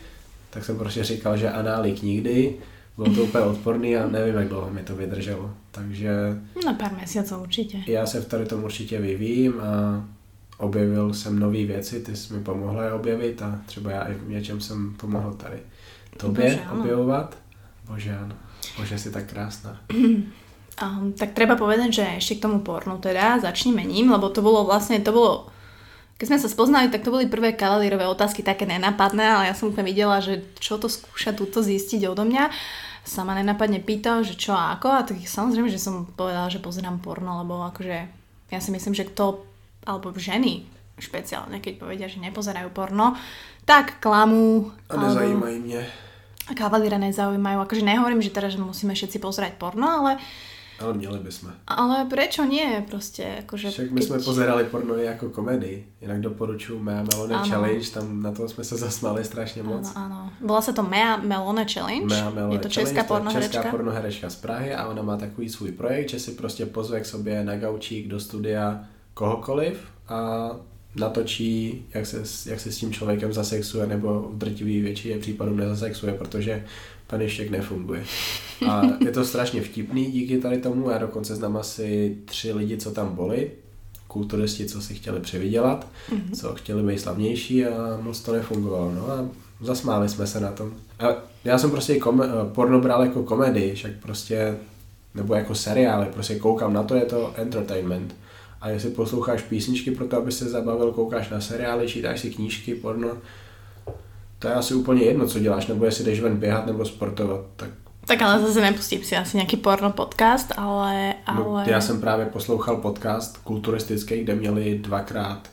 [0.50, 2.54] tak jsem prostě říkal, že análik nikdy,
[2.96, 5.50] bylo to úplně odporný a nevím, jak dlouho mi to vydrželo.
[5.70, 6.12] Takže...
[6.66, 7.78] Na pár měsíců určitě.
[7.86, 10.04] Já se v tady tom určitě vyvíjím a
[10.58, 14.28] objevil jsem nové věci, ty jsi mi pomohla je objevit a třeba já i v
[14.28, 15.56] něčem jsem pomohl tady
[16.16, 17.36] tobě Bože, objevovat.
[17.88, 18.34] Bože, ano.
[18.78, 19.78] Bože, si tak krásna.
[20.80, 24.64] Um, tak treba povedať, že ešte k tomu pornu teda začneme ním, lebo to bolo
[24.64, 25.52] vlastne, to bolo
[26.22, 29.74] keď sme sa spoznali, tak to boli prvé kavalírové otázky také nenapadné, ale ja som
[29.74, 32.46] úplne videla, že čo to skúša túto zistiť odo mňa.
[33.02, 37.02] Sama nenapadne pýtal, že čo a ako a tak samozrejme, že som povedala, že pozerám
[37.02, 37.98] porno, lebo akože
[38.54, 39.42] ja si myslím, že kto,
[39.82, 40.62] alebo ženy
[41.02, 43.18] špeciálne, keď povedia, že nepozerajú porno,
[43.66, 44.70] tak klamú.
[44.86, 45.66] A nezajímají alebo...
[45.74, 45.82] mne.
[46.54, 47.58] Kavalíra nezaujímajú.
[47.64, 50.20] Akože nehovorím, že teraz že musíme všetci pozerať porno, ale
[50.82, 51.52] ale měli bychom.
[51.66, 52.84] Ale prečo nie?
[52.90, 53.70] Prostě, akože...
[53.70, 54.08] Však my keď...
[54.08, 55.86] jsme pozerali porno jako komedii.
[56.00, 57.48] Jinak doporučuji Mea Melone ano.
[57.48, 59.92] Challenge, tam na to jsme se zasmáli strašně moc.
[59.94, 60.30] Ano, ano.
[60.40, 62.06] Byla se to Mea Melone Challenge.
[62.06, 63.52] Mea Melone je to česká pornoherečka.
[63.52, 67.06] Česká pornoherečka z Prahy a ona má takový svůj projekt, že si prostě pozve k
[67.06, 68.84] sobě na gaučík do studia
[69.14, 70.50] kohokoliv a
[70.96, 76.12] natočí, jak se, jak se s tím člověkem zasexuje, nebo v drtivý většině případů nezasexuje,
[76.12, 76.64] protože
[77.06, 78.04] paneštěk nefunguje.
[78.68, 80.90] A je to strašně vtipný díky tady tomu.
[80.90, 83.50] Já dokonce znám asi tři lidi, co tam byli,
[84.08, 86.34] kulturisti, co si chtěli přivydělat, mm-hmm.
[86.34, 88.92] co chtěli být slavnější a moc to nefungovalo.
[88.94, 89.28] No a
[89.60, 90.74] zasmáli jsme se na tom.
[90.98, 91.06] A
[91.44, 94.56] já jsem prostě kom- porno bral jako komedii, však prostě,
[95.14, 98.14] nebo jako seriály, prostě koukám na to, je to entertainment.
[98.62, 102.74] A jestli posloucháš písničky pro to, aby se zabavil, koukáš na seriály, čítáš si knížky,
[102.74, 103.08] porno,
[104.38, 107.70] to je asi úplně jedno, co děláš, nebo jestli jdeš ven běhat nebo sportovat, tak
[108.06, 111.14] tak ale zase nepustím si asi nějaký porno podcast, ale...
[111.28, 111.64] No, ale...
[111.64, 115.50] No, já jsem právě poslouchal podcast kulturistický, kde měli dvakrát,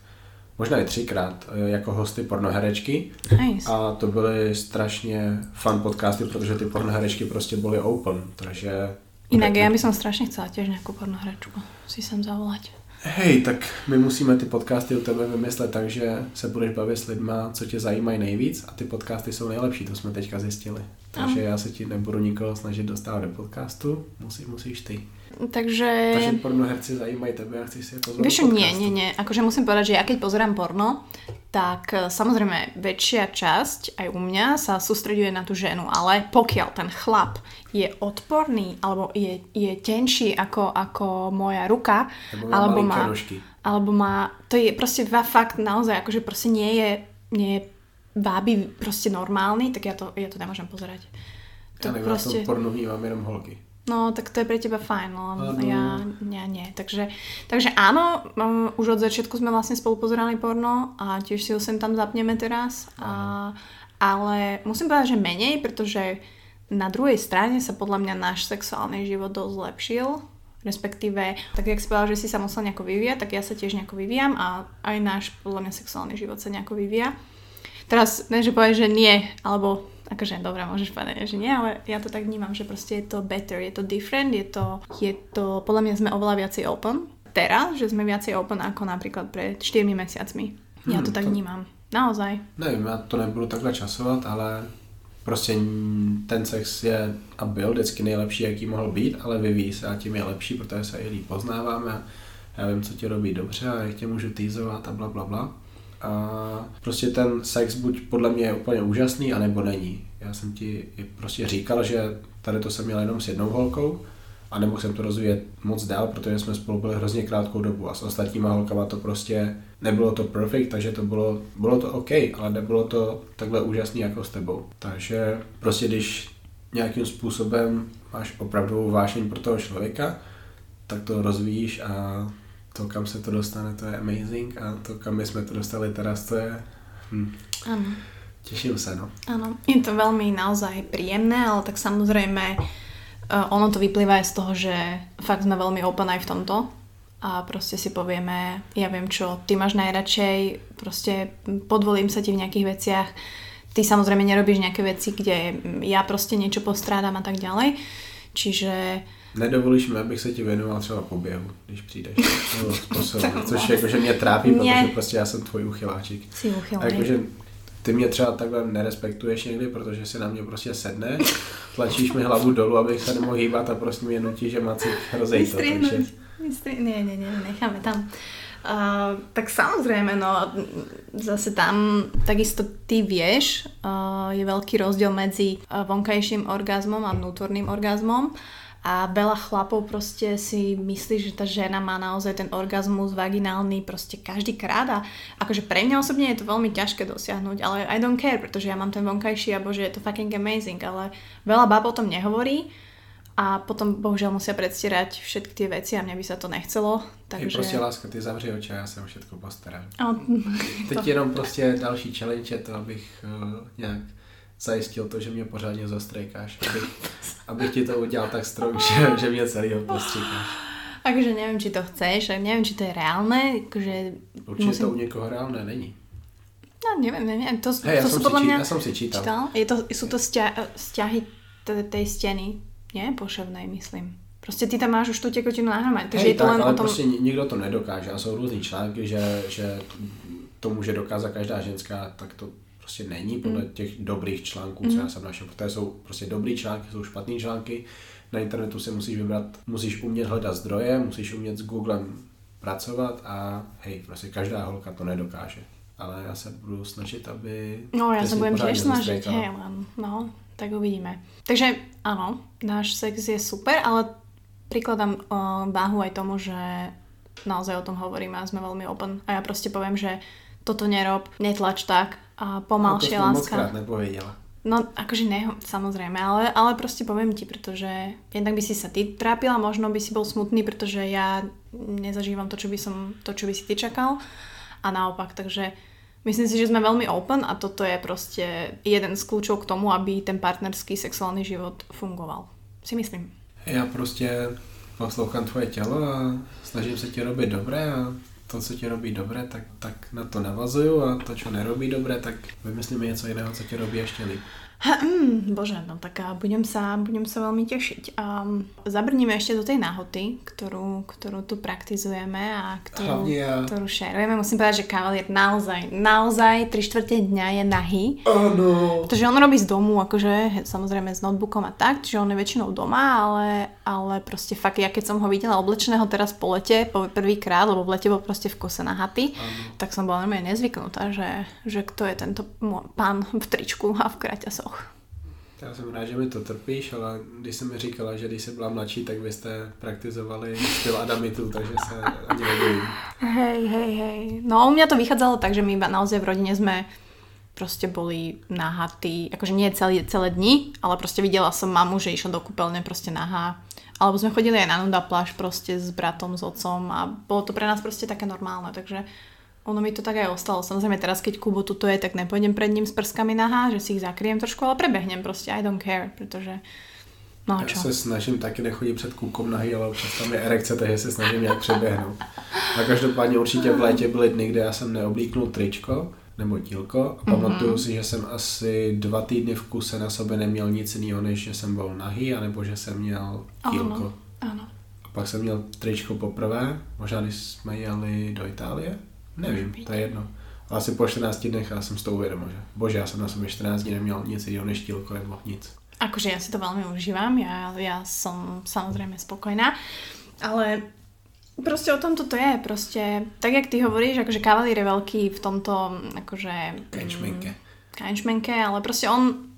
[0.58, 3.12] možná i třikrát, eh, jako hosty pornoherečky.
[3.40, 3.72] Nice.
[3.72, 8.96] A to byly strašně fun podcasty, protože ty pornoherečky prostě byly open, takže...
[9.32, 12.79] Jinak já bych strašně chcela těž nějakou pornoherečku si sem zavolať.
[13.02, 17.08] Hej, tak my musíme ty podcasty u tebe vymyslet tak, že se budeš bavit s
[17.08, 20.86] lidma, co tě zajímají nejvíc a ty podcasty jsou nejlepší, to jsme teďka zjistili.
[21.12, 25.08] Takže já se ti nebudu nikoho snažit dostávat do podcastu, musí, musíš ty.
[25.52, 26.12] Takže...
[26.14, 29.10] Takže pornoherci zajímají tebe a chceš si je pozvať Vieš, nie, nie, nie.
[29.16, 31.08] Akože musím povedať, že ja keď pozerám porno,
[31.50, 36.68] tak e, samozrejme väčšia časť aj u mňa sa sústreďuje na tú ženu, ale pokiaľ
[36.76, 37.42] ten chlap
[37.74, 43.00] je odporný alebo je, je tenší ako, ako moja ruka, Alebo má alebo má,
[43.64, 44.16] alebo má,
[44.50, 46.90] to je proste fakt naozaj, akože proste nie je,
[47.34, 47.62] nie je
[48.16, 51.08] váby proste normálny, tak ja to, ja to nemôžem pozerať.
[51.86, 52.38] Já nevím, proste...
[52.38, 53.58] já to porno vnímám jenom holky.
[53.90, 55.58] No, tak to je pre teba fajn, no Áno.
[55.66, 55.98] ja,
[56.30, 56.70] ja nie.
[56.78, 57.10] Takže,
[57.50, 61.60] takže áno, um, už od začiatku sme vlastne spolu pozerali porno a tiež si ho
[61.60, 62.86] sem tam zapneme teraz.
[63.02, 63.50] A,
[63.98, 66.22] ale musím povedať, že menej, pretože
[66.70, 70.08] na druhej strane sa podľa mňa náš sexuálny život dosť zlepšil.
[70.60, 73.74] Respektíve, tak jak si povedal, že si sa musel nejako vyvíjať, tak ja sa tiež
[73.74, 77.16] nejako vyvíjam a aj náš podľa mňa sexuálny život sa nejako vyvíja.
[77.90, 81.98] Teraz, ne, že povieš, že nie, alebo akože dobré, môžeš povedať, že nie, ale ja
[81.98, 85.62] to tak vnímam, že proste je to better, je to different, je to, je to
[85.66, 87.10] podľa mňa sme oveľa viacej open.
[87.34, 90.58] Teraz, že sme viacej open ako napríklad pred 4 mesiacmi.
[90.90, 91.66] Ja to Hmm, tak to- vnímam.
[91.94, 92.40] Naozaj.
[92.58, 94.64] Nevím, já to nebudu takhle časovat, ale
[95.24, 95.54] prostě
[96.28, 100.16] ten sex je a byl vždycky nejlepší, jaký mohl být, ale vyvíjí se a tím
[100.16, 102.02] je lepší, protože se i líp poznáváme a
[102.58, 105.54] já vím, co tě robí dobře a jak tě můžu týzovat a bla, bla, bla.
[106.02, 110.08] A prostě ten sex buď podle mě je úplně úžasný, anebo není.
[110.20, 110.86] Já jsem ti
[111.16, 114.02] prostě říkal, že tady to jsem měl jenom s jednou holkou,
[114.52, 117.94] a nebo jsem to rozvíjet moc dál, protože jsme spolu byli hrozně krátkou dobu a
[117.94, 122.50] s ostatníma holkama to prostě nebylo to perfect, takže to bylo, bylo to OK, ale
[122.50, 124.66] nebylo to takhle úžasný jako s tebou.
[124.80, 126.30] Takže prostě když
[126.74, 130.18] nějakým způsobem máš opravdu vášeň pro toho člověka,
[130.88, 132.28] tak to rozvíjíš a
[132.80, 134.56] to, kam se to dostane, to je amazing.
[134.62, 136.64] A to, kam my jsme to dostali teraz, to je...
[137.12, 137.86] Hm, Áno.
[138.44, 139.12] těším se, no.
[139.28, 144.34] Áno, je to veľmi naozaj príjemné, ale tak samozrejme uh, ono to vyplýva aj z
[144.34, 144.76] toho, že
[145.22, 146.56] fakt sme veľmi open aj v tomto.
[147.20, 151.36] A proste si povieme, ja viem čo, ty máš najradšej, proste
[151.68, 153.10] podvolím sa ti v nejakých veciach,
[153.76, 157.76] ty samozrejme nerobíš nejaké veci, kde ja proste niečo postrádam a tak ďalej,
[158.32, 159.04] čiže
[159.36, 162.16] Nedovolíš mi, abych se ti věnoval třeba po běhu, když přijdeš.
[162.58, 166.36] Nebo z posilovny, což jakože mě trápí, Mě- protože prostě já jsem tvůj uchyláčik.
[166.36, 166.86] si A uchylný.
[166.92, 167.20] jakože
[167.84, 171.34] ty mě třeba takhle nerespektuješ někdy, protože si na mě prostě sedneš,
[171.76, 175.48] tlačíš mi hlavu dolů, abych se nemohl hýbat a prostě mě nutí, že maci hrozej
[175.48, 175.58] to.
[175.58, 175.98] Takže
[176.80, 178.10] Nie, nie, nie, necháme tam.
[178.60, 180.52] Uh, tak samozrejme, no
[181.14, 187.72] zase tam takisto ty vieš, uh, je veľký rozdiel medzi uh, vonkajším orgazmom a vnútorným
[187.72, 188.36] orgazmom
[188.90, 194.18] a veľa chlapov proste si myslí, že tá žena má naozaj ten orgazmus vaginálny proste
[194.18, 195.00] každý krát a
[195.38, 198.74] akože pre mňa osobne je to veľmi ťažké dosiahnuť, ale I don't care, pretože ja
[198.74, 201.14] mám ten vonkajší a bože je to fucking amazing, ale
[201.46, 202.74] veľa bab o tom nehovorí
[203.38, 207.06] a potom bohužiaľ musia predstierať všetky tie veci a mne by sa to nechcelo.
[207.30, 207.46] Takže...
[207.46, 207.58] Takže...
[207.58, 209.86] prostě láska, ty zavři oči a já se o všechno postarám.
[210.02, 210.16] A,
[210.90, 214.02] Teď jenom prostě další challenge je to, abych uh, nějak
[214.62, 216.84] zajistil to, že mě pořádně zastrejkáš, abych,
[217.48, 220.48] abych ti to udělal tak strong, že, že mě celýho postříkáš.
[221.04, 223.64] akože neviem, či to chceš, a neviem, či to je reálne.
[223.66, 224.12] Akože
[224.46, 225.96] Určitě to u někoho reálné není.
[226.86, 227.58] No neviem, neviem.
[227.58, 228.58] To, já to jsem sú si mňa...
[228.58, 229.22] já jsem si čítal.
[229.22, 229.48] Čítal?
[229.54, 230.18] Je to, sú to
[230.76, 231.22] vzťahy
[231.64, 232.62] t- tej steny,
[232.94, 233.14] nie?
[233.18, 234.18] Poševnej, myslím.
[234.40, 236.74] Prostě ty tam máš už tu tekutinu nahromady, takže Hej, je to tak, len ale
[236.74, 236.86] o tom...
[236.86, 239.82] prostě ni- nikdo to nedokáže a jsou různý články, že, že
[240.60, 242.50] to může dokázat každá ženská, tak to
[242.90, 243.70] prostě není podle Mm.
[243.70, 247.86] těch dobrých článků, co já jsem našel, protože jsou prostě dobrý články, jsou špatný články,
[248.34, 252.18] na internetu si musíš vybrat, musíš umět hledat zdroje, musíš umět s Googlem
[252.60, 255.62] pracovat a hej, prostě každá holka to nedokáže.
[255.98, 257.86] Ale já se budu snažit, aby...
[257.94, 259.36] No sa si budem snažiť, zastriekala.
[259.38, 259.50] hej,
[259.98, 261.22] no, tak uvidíme.
[261.44, 261.76] Takže
[262.08, 264.16] áno, náš sex je super, ale
[264.72, 266.56] prikladám uh, váhu aj tomu, že
[267.46, 270.24] naozaj o tom hovoríme a sme veľmi open a ja proste poviem, že
[270.64, 273.56] toto nerob, netlač tak a No, to pomalšie jsem moc láska.
[273.56, 274.36] krát nepověděla.
[274.66, 277.88] No, akože ne, samozrejme, ale, ale proste poviem ti, pretože
[278.36, 282.60] jednak by si sa ty trápila, možno by si bol smutný, pretože ja nezažívam to,
[282.60, 284.20] čo by, som, to, čo by si ty čakal
[284.84, 285.72] a naopak, takže
[286.28, 289.96] myslím si, že sme veľmi open a toto je proste jeden z kľúčov k tomu,
[289.96, 292.48] aby ten partnerský sexuálny život fungoval.
[292.84, 293.32] Si myslím.
[293.66, 294.50] Já prostě
[294.98, 298.14] poslouchám tvoje tělo a snažím se ti robit dobré a
[298.52, 302.20] to, co ti robí dobré, tak, tak na to navazuju a to, co nerobí dobré,
[302.20, 304.40] tak vymyslíme něco jiného, co ti robí ještě líp.
[304.80, 308.16] Hm, bože, no tak budem sa, budem sa veľmi tešiť.
[308.16, 313.68] Um, zabrníme ešte do tej nahoty, ktorú, ktorú tu praktizujeme a ktorú, ja.
[313.68, 314.40] ktorú šerujeme.
[314.40, 318.06] Musím povedať, že kavalier naozaj, naozaj 3 čtvrte dňa je nahý.
[318.24, 319.04] Áno.
[319.04, 322.72] Pretože on robí z domu, akože samozrejme s notebookom a tak, čiže on je väčšinou
[322.72, 323.48] doma, ale,
[323.84, 327.84] ale proste fakt, ja keď som ho videla oblečeného teraz po lete, po prvýkrát, lebo
[327.84, 329.36] v lete bol proste v kose nahatý,
[329.76, 332.42] tak som bola normálne nezvyknutá, že, že kto je tento
[332.96, 334.69] pán v tričku a v kraťasoch.
[335.62, 338.52] Já jsem rád, že mi to trpíš, ale když jsem mi říkala, že když jsi
[338.52, 342.82] byla mladší, tak vy jste praktizovali styl Adamitu, takže se ani nevím.
[343.20, 344.42] Hej, hej, hej.
[344.44, 346.88] No u mňa to vychádzalo tak, že my naozaj v rodine sme
[347.60, 352.32] proste boli nahatí, akože nie celé, celé dni, ale proste videla som mamu, že išla
[352.32, 353.60] do kúpeľne proste nahá.
[354.00, 357.52] Alebo sme chodili aj na nuda pláž proste s bratom, s otcom a bolo to
[357.52, 359.04] pre nás proste také normálne, takže
[359.70, 360.66] ono mi to tak aj ostalo.
[360.66, 363.90] Samozrejme teraz, keď Kubo tuto je, tak nepôjdem pred ním s prskami nahá, že si
[363.96, 366.60] ich zakriem trošku, ale prebehnem proste, I don't care, pretože
[367.50, 367.80] No Já čo?
[367.80, 371.42] se snažím taky nechodit před kůkom nahý, ale občas tam je erekce, takže se snažím
[371.42, 372.16] nějak přeběhnout.
[372.80, 377.26] A každopádně určitě v létě byly dny, kde já jsem neoblíknul tričko nebo dílko a
[377.26, 377.78] pamatuju mm-hmm.
[377.78, 381.54] si, že jsem asi dva týdny v kuse na sobě neměl nic jiného, než že
[381.54, 384.14] jsem byl nahý, anebo že jsem měl dílko.
[384.42, 384.68] Ano, ano.
[385.06, 388.98] A pak jsem měl tričko poprvé, možná když jsme jeli do Itálie,
[389.40, 390.28] nevím, to je jedno.
[390.70, 393.28] Ale asi po 14 dnech já jsem s tou uvědomil, že bože, já jsem na
[393.28, 395.80] sobě 14 dní neměl nic jiného než dílko nebo nic.
[396.00, 399.76] Akože ja si to veľmi užívam, ja, ja som samozrejme spokojná,
[400.40, 400.88] ale
[401.60, 405.40] proste o tom toto je, proste tak jak ty hovoríš, akože kavalír je veľký v
[405.44, 406.88] tomto akože...
[406.96, 407.52] Kančmenke.
[407.92, 409.52] Kančmenke, ale proste on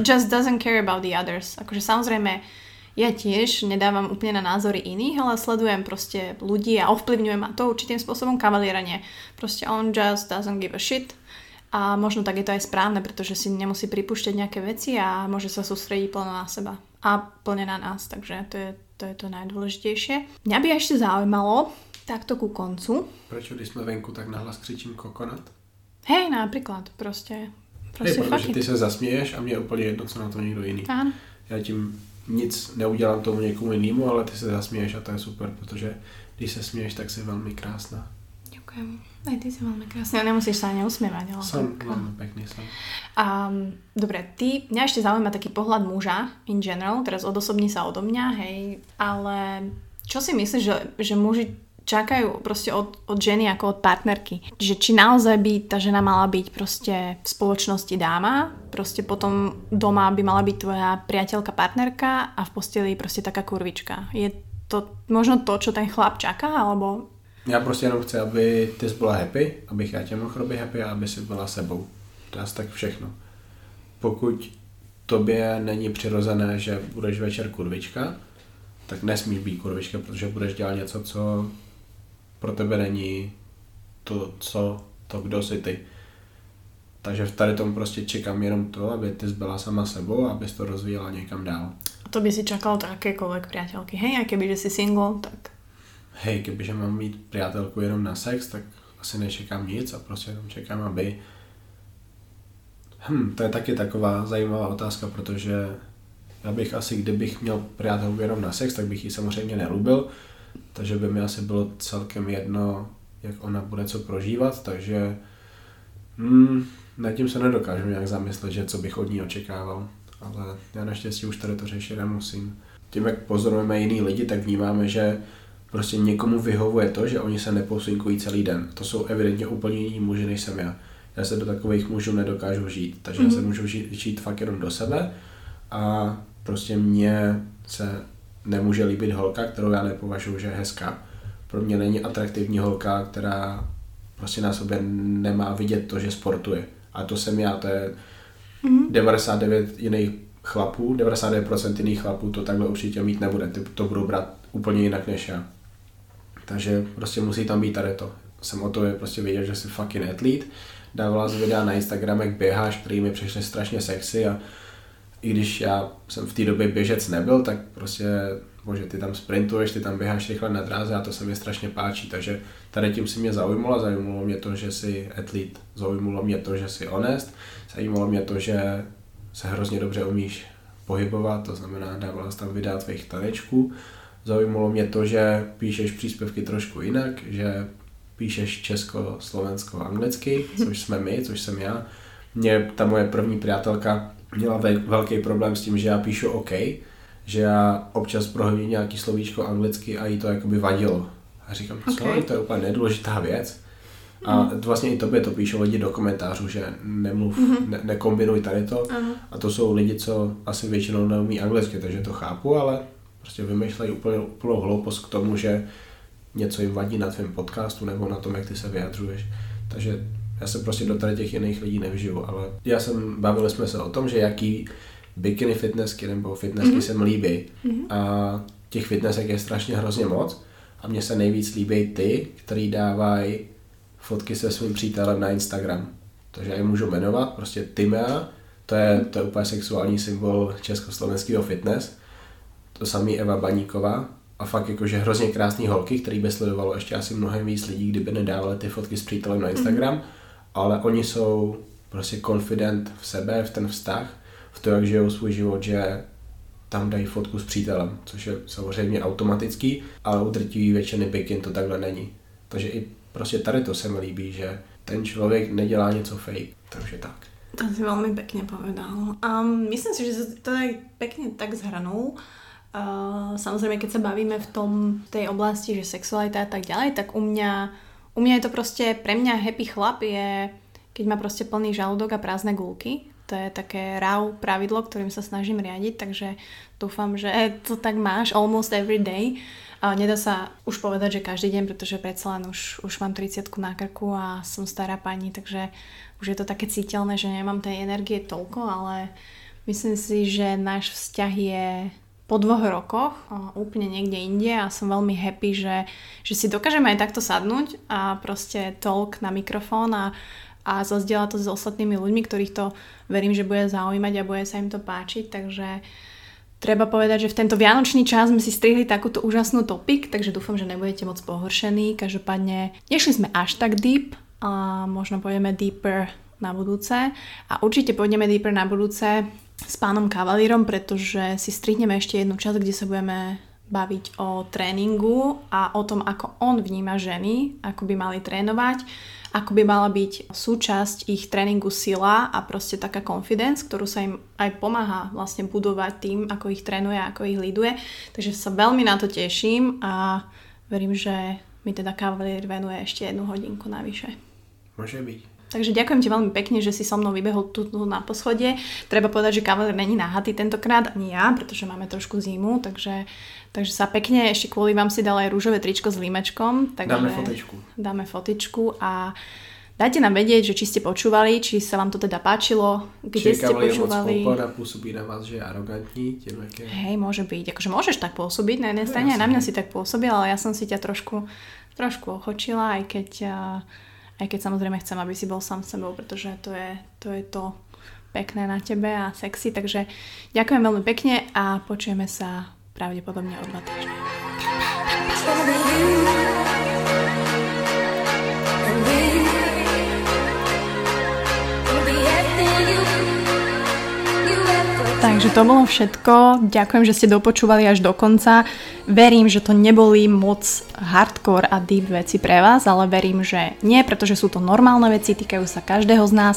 [0.00, 1.60] just doesn't care about the others.
[1.60, 2.40] Akože samozrejme
[2.98, 7.70] ja tiež nedávam úplne na názory iných, ale sledujem proste ľudí a ovplyvňuje ma to
[7.70, 8.98] určitým spôsobom kavaliera nie.
[9.38, 11.14] Proste on just doesn't give a shit
[11.70, 15.46] a možno tak je to aj správne, pretože si nemusí pripúšťať nejaké veci a môže
[15.46, 19.30] sa sústrediť plno na seba a plne na nás, takže to je to, je to
[19.30, 20.42] najdôležitejšie.
[20.42, 21.70] Mňa by ešte zaujímalo,
[22.02, 23.06] takto ku koncu.
[23.28, 25.40] Proč, když jsme venku, tak nahlas křičím kokonat?
[26.06, 27.52] Hej, napríklad, proste.
[27.92, 30.64] proste Hej, protože ty se zasměješ a mě je úplně jedno, co na to někdo
[30.64, 30.86] jiný.
[30.88, 31.12] Áno.
[31.48, 35.50] Já tím nic neudělám tomu někomu jinému, ale ty se zasměješ a to je super,
[35.58, 35.94] protože
[36.36, 38.10] když se směješ, tak jsi velmi krásná.
[38.48, 39.00] Ďakujem.
[39.28, 40.24] Aj ty si veľmi krásna.
[40.24, 41.36] Nemusíš sa ani usmievať.
[41.36, 41.88] Ale som tak...
[41.88, 42.64] veľmi pekný som.
[43.16, 48.00] Um, dobre, ty, mňa ešte zaujíma taký pohľad muža in general, teraz odosobní sa odo
[48.00, 49.68] mňa, hej, ale
[50.08, 51.56] čo si myslíš, že, že muži
[51.88, 54.60] čakajú proste od, od ženy ako od partnerky.
[54.60, 60.12] Že či naozaj by tá žena mala byť proste v spoločnosti dáma, proste potom doma
[60.12, 64.12] by mala byť tvoja priateľka, partnerka a v posteli proste taká kurvička.
[64.12, 64.28] Je
[64.68, 67.08] to možno to, čo ten chlap čaká, alebo
[67.48, 70.82] já prostě jenom chci, aby ty jsi byla happy, abych já tě mohl robit happy
[70.82, 71.86] a aby si byla sebou.
[72.30, 73.10] To je tak všechno.
[74.00, 74.52] Pokud
[75.06, 78.14] tobě není přirozené, že budeš večer kurvička,
[78.86, 81.50] tak nesmíš být kurvička, protože budeš dělat něco, co
[82.38, 83.32] pro tebe není
[84.04, 85.78] to, co, to, kdo jsi ty.
[87.02, 90.52] Takže v tady tom prostě čekám jenom to, aby ty byla sama sebou a abys
[90.52, 91.72] to rozvíjela někam dál.
[92.04, 93.96] A to by si čakal to akékoľvek priateľky.
[93.96, 95.58] Hej, a keby, že si single, tak
[96.22, 98.62] hej, kdybyže mám mít přátelku jenom na sex, tak
[99.00, 101.18] asi nečekám nic a prostě jenom čekám, aby...
[103.08, 105.76] Hm, to je taky taková zajímavá otázka, protože
[106.44, 110.08] já bych asi, kdybych měl přátelku jenom na sex, tak bych ji samozřejmě nelubil,
[110.72, 112.88] takže by mi asi bylo celkem jedno,
[113.22, 115.16] jak ona bude co prožívat, takže
[116.18, 116.64] hm,
[116.98, 119.88] nad tím se nedokážu nějak zamyslet, že co bych od ní očekával,
[120.20, 122.58] ale já naštěstí už tady to řešit nemusím.
[122.90, 125.18] Tím, jak pozorujeme jiný lidi, tak vnímáme, že
[125.70, 128.68] prostě někomu vyhovuje to, že oni se neposunkují celý den.
[128.74, 130.76] To jsou evidentně úplně jiní muži, než jsem já.
[131.16, 133.24] Já se do takových mužů nedokážu žít, takže mm-hmm.
[133.24, 133.46] já se mhm.
[133.46, 135.12] můžu žít, žít fakt jenom do sebe
[135.70, 138.02] a prostě mně se
[138.48, 140.98] nemůže líbit holka, kterou já nepovažuji, že je hezká.
[141.46, 143.68] Pro mě není atraktivní holka, která
[144.16, 146.64] prostě na sobě nemá vidět to, že sportuje.
[146.92, 147.90] A to jsem já, to je
[148.64, 148.90] mm-hmm.
[148.90, 150.10] 99 jiných
[150.42, 153.48] chlapů, 99% jiných chlapů to takhle určitě mít nebude.
[153.48, 155.44] Ty to budou brát úplně jinak než já.
[156.44, 158.12] Takže prostě musí tam být tady to.
[158.42, 160.44] Jsem o to je prostě věděl, že jsi fucking athlete.
[160.94, 164.38] Dávala z videa na Instagram, jak běháš, který mi přišly strašně sexy a
[165.22, 168.04] i když já jsem v té době běžec nebyl, tak prostě,
[168.64, 171.68] bože, ty tam sprintuješ, ty tam běháš rychle na dráze a to se mi strašně
[171.68, 172.40] páčí, takže
[172.70, 176.68] tady tím si mě zaujmulo, zajímalo mě to, že jsi athlete, zaujmulo mě to, že
[176.68, 177.34] jsi honest,
[177.74, 178.84] zajímalo mě to, že
[179.32, 180.46] se hrozně dobře umíš
[180.86, 183.72] pohybovat, to znamená dávala tam videa tvých tanečků
[184.28, 187.68] Zaujímalo mě to, že píšeš příspěvky trošku jinak, že
[188.16, 191.86] píšeš česko, slovensko, anglicky, což jsme my, což jsem já.
[192.34, 196.50] Mě ta moje první přátelka měla velký problém s tím, že já píšu OK,
[197.24, 201.06] že já občas prohodím nějaký slovíčko anglicky a jí to jakoby vadilo.
[201.48, 202.22] A říkám, co, okay.
[202.22, 203.60] to je úplně nedůležitá věc.
[204.24, 204.60] A mm.
[204.60, 207.68] vlastně i tobě to píšou lidi do komentářů, že nemluv, mm-hmm.
[207.68, 208.76] ne, nekombinuj tady to.
[208.76, 209.12] Uh-huh.
[209.30, 212.80] A to jsou lidi, co asi většinou neumí anglicky, takže to chápu, ale
[213.20, 215.68] prostě vymýšlejí úplně úplnou hloupost k tomu, že
[216.34, 219.26] něco jim vadí na tvém podcastu nebo na tom, jak ty se vyjadřuješ.
[219.68, 220.06] Takže
[220.40, 223.78] já se prostě do tady těch jiných lidí nevžiju, ale já jsem, bavili jsme se
[223.78, 224.68] o tom, že jaký
[225.16, 226.80] bikini fitnessky nebo fitnessky mm-hmm.
[226.80, 227.44] se mi líbí.
[227.64, 227.86] Mm-hmm.
[227.90, 230.42] A těch fitnessek je strašně hrozně moc
[230.80, 233.38] a mně se nejvíc líbí ty, který dávají
[233.98, 235.88] fotky se svým přítelem na Instagram.
[236.30, 238.28] Takže já je můžu jmenovat, prostě Timea,
[238.66, 241.98] to je, to je úplně sexuální symbol československého fitness.
[242.72, 244.08] To samý Eva Baníková,
[244.38, 248.12] a fakt jakože hrozně krásný holky, který by sledovalo ještě asi mnohem víc lidí, kdyby
[248.12, 250.17] nedávali ty fotky s přítelem na Instagram, mm-hmm.
[250.58, 251.56] Ale oni jsou
[251.88, 254.06] prostě confident v sebe, v ten vztah,
[254.52, 256.04] v to, jak žijou svůj život, že
[256.68, 261.50] tam dají fotku s přítelem, což je samozřejmě automatický, ale u drtivé většiny bikin to
[261.50, 262.12] takhle není.
[262.48, 266.98] Takže i prostě tady to se mi líbí, že ten člověk nedělá něco fake, takže
[266.98, 267.28] tak.
[267.58, 269.18] To si veľmi pekne povedal.
[269.18, 272.14] Um, myslím si, že to je pekne tak zhrnul.
[272.70, 274.70] Uh, samozrejme, keď sa bavíme v tom,
[275.10, 277.50] tej oblasti, že sexualita a tak ďalej, tak u mňa,
[278.18, 280.50] u mňa je to proste, pre mňa happy chlap je,
[280.90, 283.06] keď má proste plný žalúdok a prázdne gulky.
[283.30, 286.28] To je také raw pravidlo, ktorým sa snažím riadiť, takže
[286.82, 287.30] dúfam, že
[287.62, 289.38] to tak máš almost every day.
[289.78, 293.46] Uh, nedá sa už povedať, že každý deň, pretože predsa len už, už mám 30
[293.62, 295.70] na krku a som stará pani, takže
[296.18, 299.14] už je to také cítelné, že nemám tej energie toľko, ale
[299.70, 301.66] myslím si, že náš vzťah je
[302.28, 303.16] po dvoch rokoch
[303.56, 305.76] úplne niekde inde a som veľmi happy, že,
[306.20, 310.12] že si dokážeme aj takto sadnúť a proste talk na mikrofón a,
[310.68, 312.76] a zazdieľať to s ostatnými ľuďmi, ktorých to
[313.08, 315.80] verím, že bude zaujímať a bude sa im to páčiť, takže
[316.60, 320.60] treba povedať, že v tento vianočný čas sme si strihli takúto úžasnú topik, takže dúfam,
[320.60, 321.96] že nebudete moc pohoršení.
[321.96, 324.12] Každopádne nešli sme až tak deep
[324.44, 326.12] a možno pôjdeme deeper
[326.44, 327.14] na budúce.
[327.48, 329.26] A určite pôjdeme deeper na budúce
[329.64, 335.44] s pánom Kavalírom, pretože si strihneme ešte jednu časť, kde sa budeme baviť o tréningu
[335.52, 338.80] a o tom, ako on vníma ženy, ako by mali trénovať,
[339.36, 344.16] ako by mala byť súčasť ich tréningu sila a proste taká confidence, ktorú sa im
[344.40, 347.76] aj pomáha vlastne budovať tým, ako ich trénuje, ako ich liduje.
[348.16, 350.24] Takže sa veľmi na to teším a
[350.72, 354.16] verím, že mi teda Kavalír venuje ešte jednu hodinku navyše.
[354.80, 355.37] Môže byť.
[355.48, 358.60] Takže ďakujem ti veľmi pekne, že si so mnou vybehol tu, na poschodie.
[358.92, 363.08] Treba povedať, že kavaler není nahatý tentokrát, ani ja, pretože máme trošku zimu, takže,
[363.56, 366.76] takže sa pekne ešte kvôli vám si dala aj rúžové tričko s límečkom.
[366.76, 367.54] Takže dáme fotičku.
[367.80, 369.16] Dáme fotičku a
[369.80, 373.40] dajte nám vedieť, že či ste počúvali, či sa vám to teda páčilo, kde či
[373.40, 374.28] ste počúvali.
[374.28, 376.20] Či pôsobí na vás, že je arrogantní?
[376.28, 376.68] Těmeké...
[376.68, 377.56] Hej, môže byť.
[377.56, 380.36] Akože môžeš tak pôsobiť na jednej strane, aj na mňa si tak pôsobil, ale ja
[380.36, 381.24] som si ťa trošku,
[381.72, 383.64] trošku ochočila, aj keď uh,
[384.18, 387.54] aj keď samozrejme chcem, aby si bol sám sebou, pretože to je to, je to
[388.10, 389.54] pekné na tebe a sexy.
[389.54, 389.86] Takže
[390.34, 393.96] ďakujem veľmi pekne a počujeme sa pravdepodobne o dva týždne.
[405.18, 406.46] Takže to bolo všetko.
[406.46, 408.46] Ďakujem, že ste dopočúvali až do konca.
[408.86, 410.46] Verím, že to neboli moc
[410.78, 415.18] hardcore a deep veci pre vás, ale verím, že nie, pretože sú to normálne veci,
[415.18, 416.36] týkajú sa každého z nás.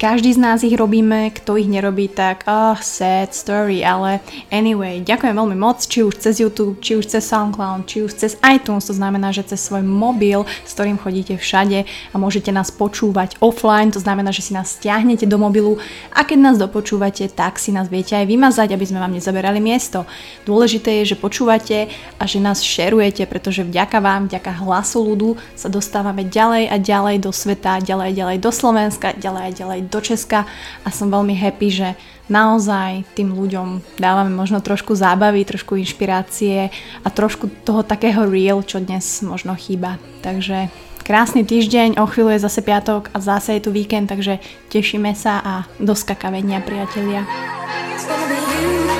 [0.00, 5.36] Každý z nás ich robíme, kto ich nerobí, tak oh, sad story, ale anyway, ďakujem
[5.36, 8.96] veľmi moc, či už cez YouTube, či už cez SoundCloud, či už cez iTunes, to
[8.96, 14.00] znamená, že cez svoj mobil, s ktorým chodíte všade a môžete nás počúvať offline, to
[14.00, 15.76] znamená, že si nás stiahnete do mobilu
[16.16, 20.08] a keď nás dopočúvate, tak si nás viete aj vymazať, aby sme vám nezaberali miesto.
[20.48, 25.68] Dôležité je, že počúvate a že nás šerujete, pretože vďaka vám, vďaka hlasu ľudu sa
[25.68, 30.00] dostávame ďalej a ďalej do sveta, ďalej a ďalej do Slovenska, ďalej a ďalej do
[30.00, 30.46] Česka
[30.86, 31.88] a som veľmi happy, že
[32.30, 36.70] naozaj tým ľuďom dávame možno trošku zábavy, trošku inšpirácie
[37.02, 39.98] a trošku toho takého real, čo dnes možno chýba.
[40.22, 40.70] Takže
[41.02, 44.38] krásny týždeň, o chvíľu je zase piatok a zase je tu víkend, takže
[44.70, 47.26] tešíme sa a do skakavenia priatelia.
[47.26, 48.99] Takže to bolo všetko.